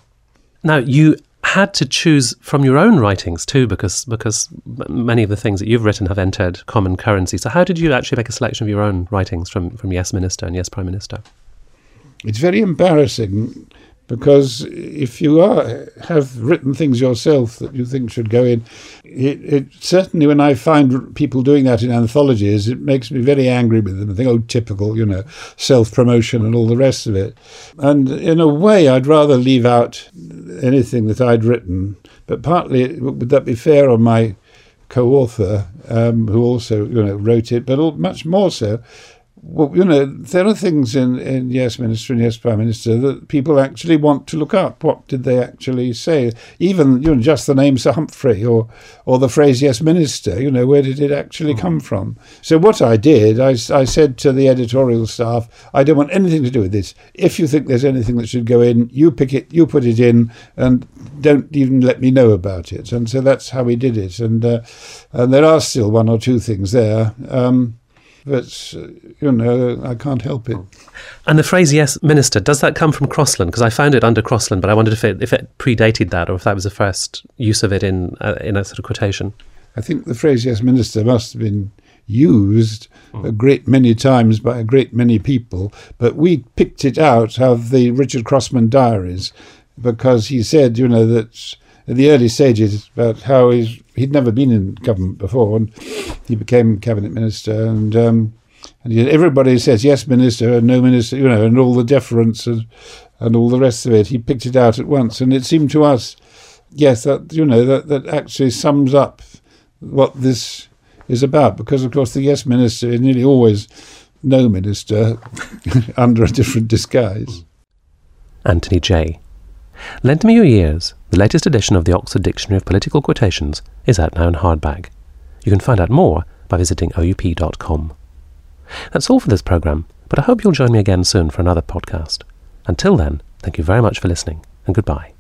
Now 0.64 0.78
you 0.78 1.18
had 1.44 1.74
to 1.74 1.86
choose 1.86 2.36
from 2.40 2.64
your 2.64 2.78
own 2.78 3.00
writings 3.00 3.46
too, 3.46 3.68
because 3.68 4.06
because 4.06 4.50
many 4.88 5.24
of 5.24 5.30
the 5.30 5.36
things 5.36 5.60
that 5.60 5.68
you've 5.68 5.84
written 5.84 6.08
have 6.08 6.20
entered 6.20 6.66
common 6.66 6.98
currency. 6.98 7.38
So 7.38 7.50
how 7.50 7.64
did 7.64 7.80
you 7.80 7.94
actually 7.94 8.18
make 8.18 8.30
a 8.30 8.32
selection 8.32 8.66
of 8.66 8.70
your 8.70 8.82
own 8.82 9.08
writings 9.12 9.50
from 9.50 9.72
from 9.72 9.92
Yes 9.92 10.14
Minister 10.14 10.46
and 10.46 10.56
Yes 10.56 10.70
Prime 10.70 10.86
Minister? 10.86 11.22
It's 12.24 12.38
very 12.38 12.62
embarrassing 12.62 13.68
because 14.12 14.64
if 14.66 15.22
you 15.22 15.40
are 15.40 15.88
have 16.04 16.38
written 16.38 16.74
things 16.74 17.00
yourself 17.00 17.60
that 17.60 17.74
you 17.74 17.86
think 17.86 18.12
should 18.12 18.30
go 18.30 18.44
in, 18.44 18.62
it, 19.06 19.42
it, 19.42 19.68
certainly 19.80 20.28
when 20.28 20.42
I 20.42 20.54
find 20.54 21.16
people 21.16 21.42
doing 21.44 21.64
that 21.64 21.82
in 21.82 21.92
anthologies, 21.92 22.68
it 22.68 22.80
makes 22.82 23.10
me 23.10 23.22
very 23.22 23.48
angry 23.48 23.80
with 23.80 23.98
them. 23.98 24.12
I 24.12 24.14
think, 24.14 24.28
oh, 24.28 24.40
typical, 24.40 24.98
you 24.98 25.06
know, 25.06 25.24
self 25.56 25.94
promotion 25.94 26.46
and 26.46 26.54
all 26.54 26.68
the 26.68 26.76
rest 26.76 27.08
of 27.08 27.16
it. 27.16 27.38
And 27.78 28.10
in 28.10 28.42
a 28.42 28.50
way, 28.50 28.90
I'd 28.90 29.08
rather 29.08 29.38
leave 29.38 29.66
out 29.66 30.10
anything 30.62 31.08
that 31.08 31.22
I'd 31.22 31.46
written. 31.46 31.96
But 32.28 32.44
partly, 32.44 33.00
would 33.00 33.30
that 33.30 33.46
be 33.46 33.56
fair 33.56 33.90
on 33.90 34.02
my 34.02 34.36
co-author, 34.90 35.70
um, 35.88 36.28
who 36.28 36.44
also, 36.44 36.86
you 36.86 37.02
know, 37.02 37.16
wrote 37.16 37.54
it, 37.54 37.66
but 37.66 37.98
much 37.98 38.26
more 38.26 38.52
so 38.52 38.84
well, 39.44 39.76
you 39.76 39.84
know, 39.84 40.06
there 40.06 40.46
are 40.46 40.54
things 40.54 40.96
in, 40.96 41.18
in 41.18 41.50
Yes 41.50 41.80
Minister 41.80 42.14
and 42.14 42.22
Yes 42.22 42.38
Prime 42.38 42.60
Minister 42.60 42.98
that 43.00 43.28
people 43.28 43.60
actually 43.60 43.98
want 43.98 44.28
to 44.28 44.38
look 44.38 44.54
up. 44.54 44.84
What 44.84 45.08
did 45.08 45.24
they 45.24 45.42
actually 45.42 45.94
say? 45.94 46.32
Even, 46.60 47.02
you 47.02 47.16
know, 47.16 47.22
just 47.22 47.48
the 47.48 47.56
name 47.56 47.80
Sir 47.80 47.94
Humphrey 47.94 48.46
or, 48.46 48.70
or 49.06 49.18
the 49.18 49.30
phrase 49.30 49.60
Yes 49.62 49.82
Minister, 49.82 50.40
you 50.40 50.52
know, 50.52 50.68
where 50.68 50.84
did 50.84 51.00
it 51.00 51.12
actually 51.12 51.56
come 51.56 51.80
mm. 51.80 51.84
from? 51.84 52.18
So 52.44 52.60
what 52.60 52.84
I 52.84 52.98
did, 52.98 53.40
I, 53.40 53.52
I 53.74 53.84
said 53.84 54.20
to 54.20 54.32
the 54.32 54.48
editorial 54.48 55.08
staff, 55.08 55.70
I 55.74 55.84
don't 55.84 55.98
want 55.98 56.14
anything 56.14 56.44
to 56.44 56.52
do 56.52 56.62
with 56.62 56.72
this. 56.72 56.94
If 57.16 57.40
you 57.40 57.48
think 57.48 57.66
there's 57.66 57.86
anything 57.86 58.18
that 58.18 58.30
should 58.30 58.46
go 58.46 58.62
in, 58.62 58.90
you 58.94 59.10
pick 59.10 59.34
it, 59.34 59.52
you 59.52 59.66
put 59.66 59.86
it 59.86 60.00
in, 60.00 60.32
and 60.56 60.88
don't 61.20 61.54
even 61.56 61.82
let 61.82 62.00
me 62.00 62.12
know 62.12 62.30
about 62.30 62.72
it. 62.72 62.92
And 62.92 63.10
so 63.10 63.22
that's 63.22 63.50
how 63.50 63.64
we 63.64 63.76
did 63.76 63.98
it. 63.98 64.20
And, 64.20 64.46
uh, 64.46 64.62
and 65.12 65.34
there 65.34 65.46
are 65.46 65.62
still 65.62 65.90
one 65.90 66.10
or 66.10 66.20
two 66.20 66.40
things 66.40 66.74
there. 66.74 67.16
Um, 67.28 67.80
but 68.26 68.74
uh, 68.76 68.88
you 69.20 69.32
know, 69.32 69.82
I 69.84 69.96
can't 69.96 70.22
help 70.22 70.50
it. 70.50 70.58
And 71.28 71.40
the 71.40 71.44
phrase 71.44 71.74
"yes, 71.74 72.02
minister" 72.02 72.40
does 72.40 72.62
that 72.62 72.76
come 72.76 72.92
from 72.92 73.08
Crossland? 73.08 73.52
Because 73.52 73.62
I 73.62 73.70
found 73.70 73.96
it 73.96 74.04
under 74.04 74.22
Crossland, 74.22 74.62
but 74.62 74.70
I 74.70 74.74
wondered 74.74 74.94
if 74.94 75.04
it 75.04 75.22
if 75.22 75.34
it 75.34 75.50
predated 75.58 76.10
that, 76.12 76.30
or 76.30 76.36
if 76.36 76.44
that 76.44 76.56
was 76.56 76.64
the 76.64 76.70
first 76.70 77.26
use 77.38 77.64
of 77.64 77.74
it 77.74 77.84
in 77.84 78.16
uh, 78.22 78.36
in 78.42 78.58
a 78.58 78.64
sort 78.64 78.80
of 78.80 78.86
quotation. 78.86 79.34
I 79.76 79.82
think 79.82 80.06
the 80.06 80.16
phrase 80.16 80.46
"yes, 80.46 80.62
minister" 80.62 81.04
must 81.04 81.34
have 81.34 81.42
been 81.42 81.72
used 82.08 82.88
a 83.24 83.32
great 83.32 83.68
many 83.68 83.96
times 83.96 84.40
by 84.40 84.60
a 84.60 84.64
great 84.64 84.94
many 84.94 85.18
people, 85.20 85.72
but 85.98 86.16
we 86.16 86.38
picked 86.56 86.84
it 86.84 86.98
out 86.98 87.40
of 87.40 87.70
the 87.70 87.92
Richard 87.92 88.26
Crossman 88.26 88.70
diaries 88.70 89.32
because 89.80 90.28
he 90.28 90.44
said, 90.44 90.78
you 90.78 90.88
know, 90.88 91.06
that 91.06 91.56
in 91.88 91.98
the 91.98 92.12
early 92.12 92.28
stages 92.28 92.90
about 92.96 93.22
how 93.22 93.50
he's, 93.50 93.82
he'd 93.96 94.14
never 94.14 94.32
been 94.32 94.52
in 94.52 94.76
government 94.76 95.18
before 95.18 95.58
and 95.58 95.74
he 96.28 96.36
became 96.36 96.80
cabinet 96.80 97.12
minister 97.12 97.66
and 97.66 97.96
um, 97.96 98.34
and 98.84 98.98
everybody 98.98 99.58
says 99.60 99.84
yes 99.84 100.08
minister 100.08 100.54
and 100.54 100.68
no 100.68 100.82
minister, 100.82 101.18
you 101.18 101.28
know, 101.28 101.46
and 101.46 101.58
all 101.58 101.74
the 101.74 101.84
deference 101.84 102.48
and 102.48 102.66
and 103.20 103.36
all 103.36 103.50
the 103.50 103.60
rest 103.60 103.86
of 103.86 103.94
it. 103.94 104.08
He 104.08 104.18
picked 104.18 104.46
it 104.46 104.56
out 104.56 104.80
at 104.80 104.88
once, 104.88 105.22
and 105.22 105.34
it 105.34 105.46
seemed 105.46 105.70
to 105.72 105.84
us, 105.84 106.16
yes, 106.72 107.04
that 107.04 107.34
you 107.34 107.46
know 107.46 107.66
that 107.66 107.88
that 107.88 108.08
actually 108.08 108.50
sums 108.50 108.94
up 108.94 109.22
what 109.80 110.14
this 110.20 110.68
is 111.08 111.24
about 111.24 111.58
because, 111.58 111.84
of 111.84 111.92
course, 111.92 112.14
the 112.14 112.22
yes 112.22 112.46
minister 112.46 112.90
is 112.90 113.02
nearly 113.02 113.24
always 113.24 113.68
no 114.24 114.48
minister 114.50 115.18
under 115.98 116.24
a 116.24 116.28
different 116.28 116.68
disguise. 116.68 117.46
Anthony 118.46 118.80
Jay. 118.80 119.20
Lend 120.04 120.24
me 120.24 120.36
your 120.36 120.46
ears. 120.46 120.94
The 121.10 121.18
latest 121.18 121.46
edition 121.46 121.76
of 121.76 121.86
the 121.86 121.96
Oxford 121.96 122.24
Dictionary 122.24 122.58
of 122.58 122.66
Political 122.66 123.02
Quotations 123.02 123.62
is 123.86 124.00
out 124.00 124.16
now 124.16 124.28
in 124.28 124.36
hardback. 124.36 124.88
You 125.44 125.52
can 125.52 125.60
find 125.60 125.80
out 125.80 125.90
more 125.90 126.26
by 126.48 126.58
visiting 126.58 126.92
oup.com. 126.96 127.94
That's 128.92 129.10
all 129.10 129.20
for 129.20 129.30
this 129.30 129.42
programme, 129.42 129.86
but 130.10 130.20
I 130.20 130.24
hope 130.24 130.44
you'll 130.44 130.54
join 130.54 130.72
me 130.72 130.80
again 130.80 131.04
soon 131.04 131.30
for 131.30 131.42
another 131.42 131.62
podcast. 131.62 132.24
Until 132.66 132.96
then, 132.96 133.22
thank 133.40 133.58
you 133.58 133.64
very 133.64 133.82
much 133.82 134.00
for 134.00 134.08
listening, 134.08 134.46
and 134.66 134.76
goodbye. 134.76 135.14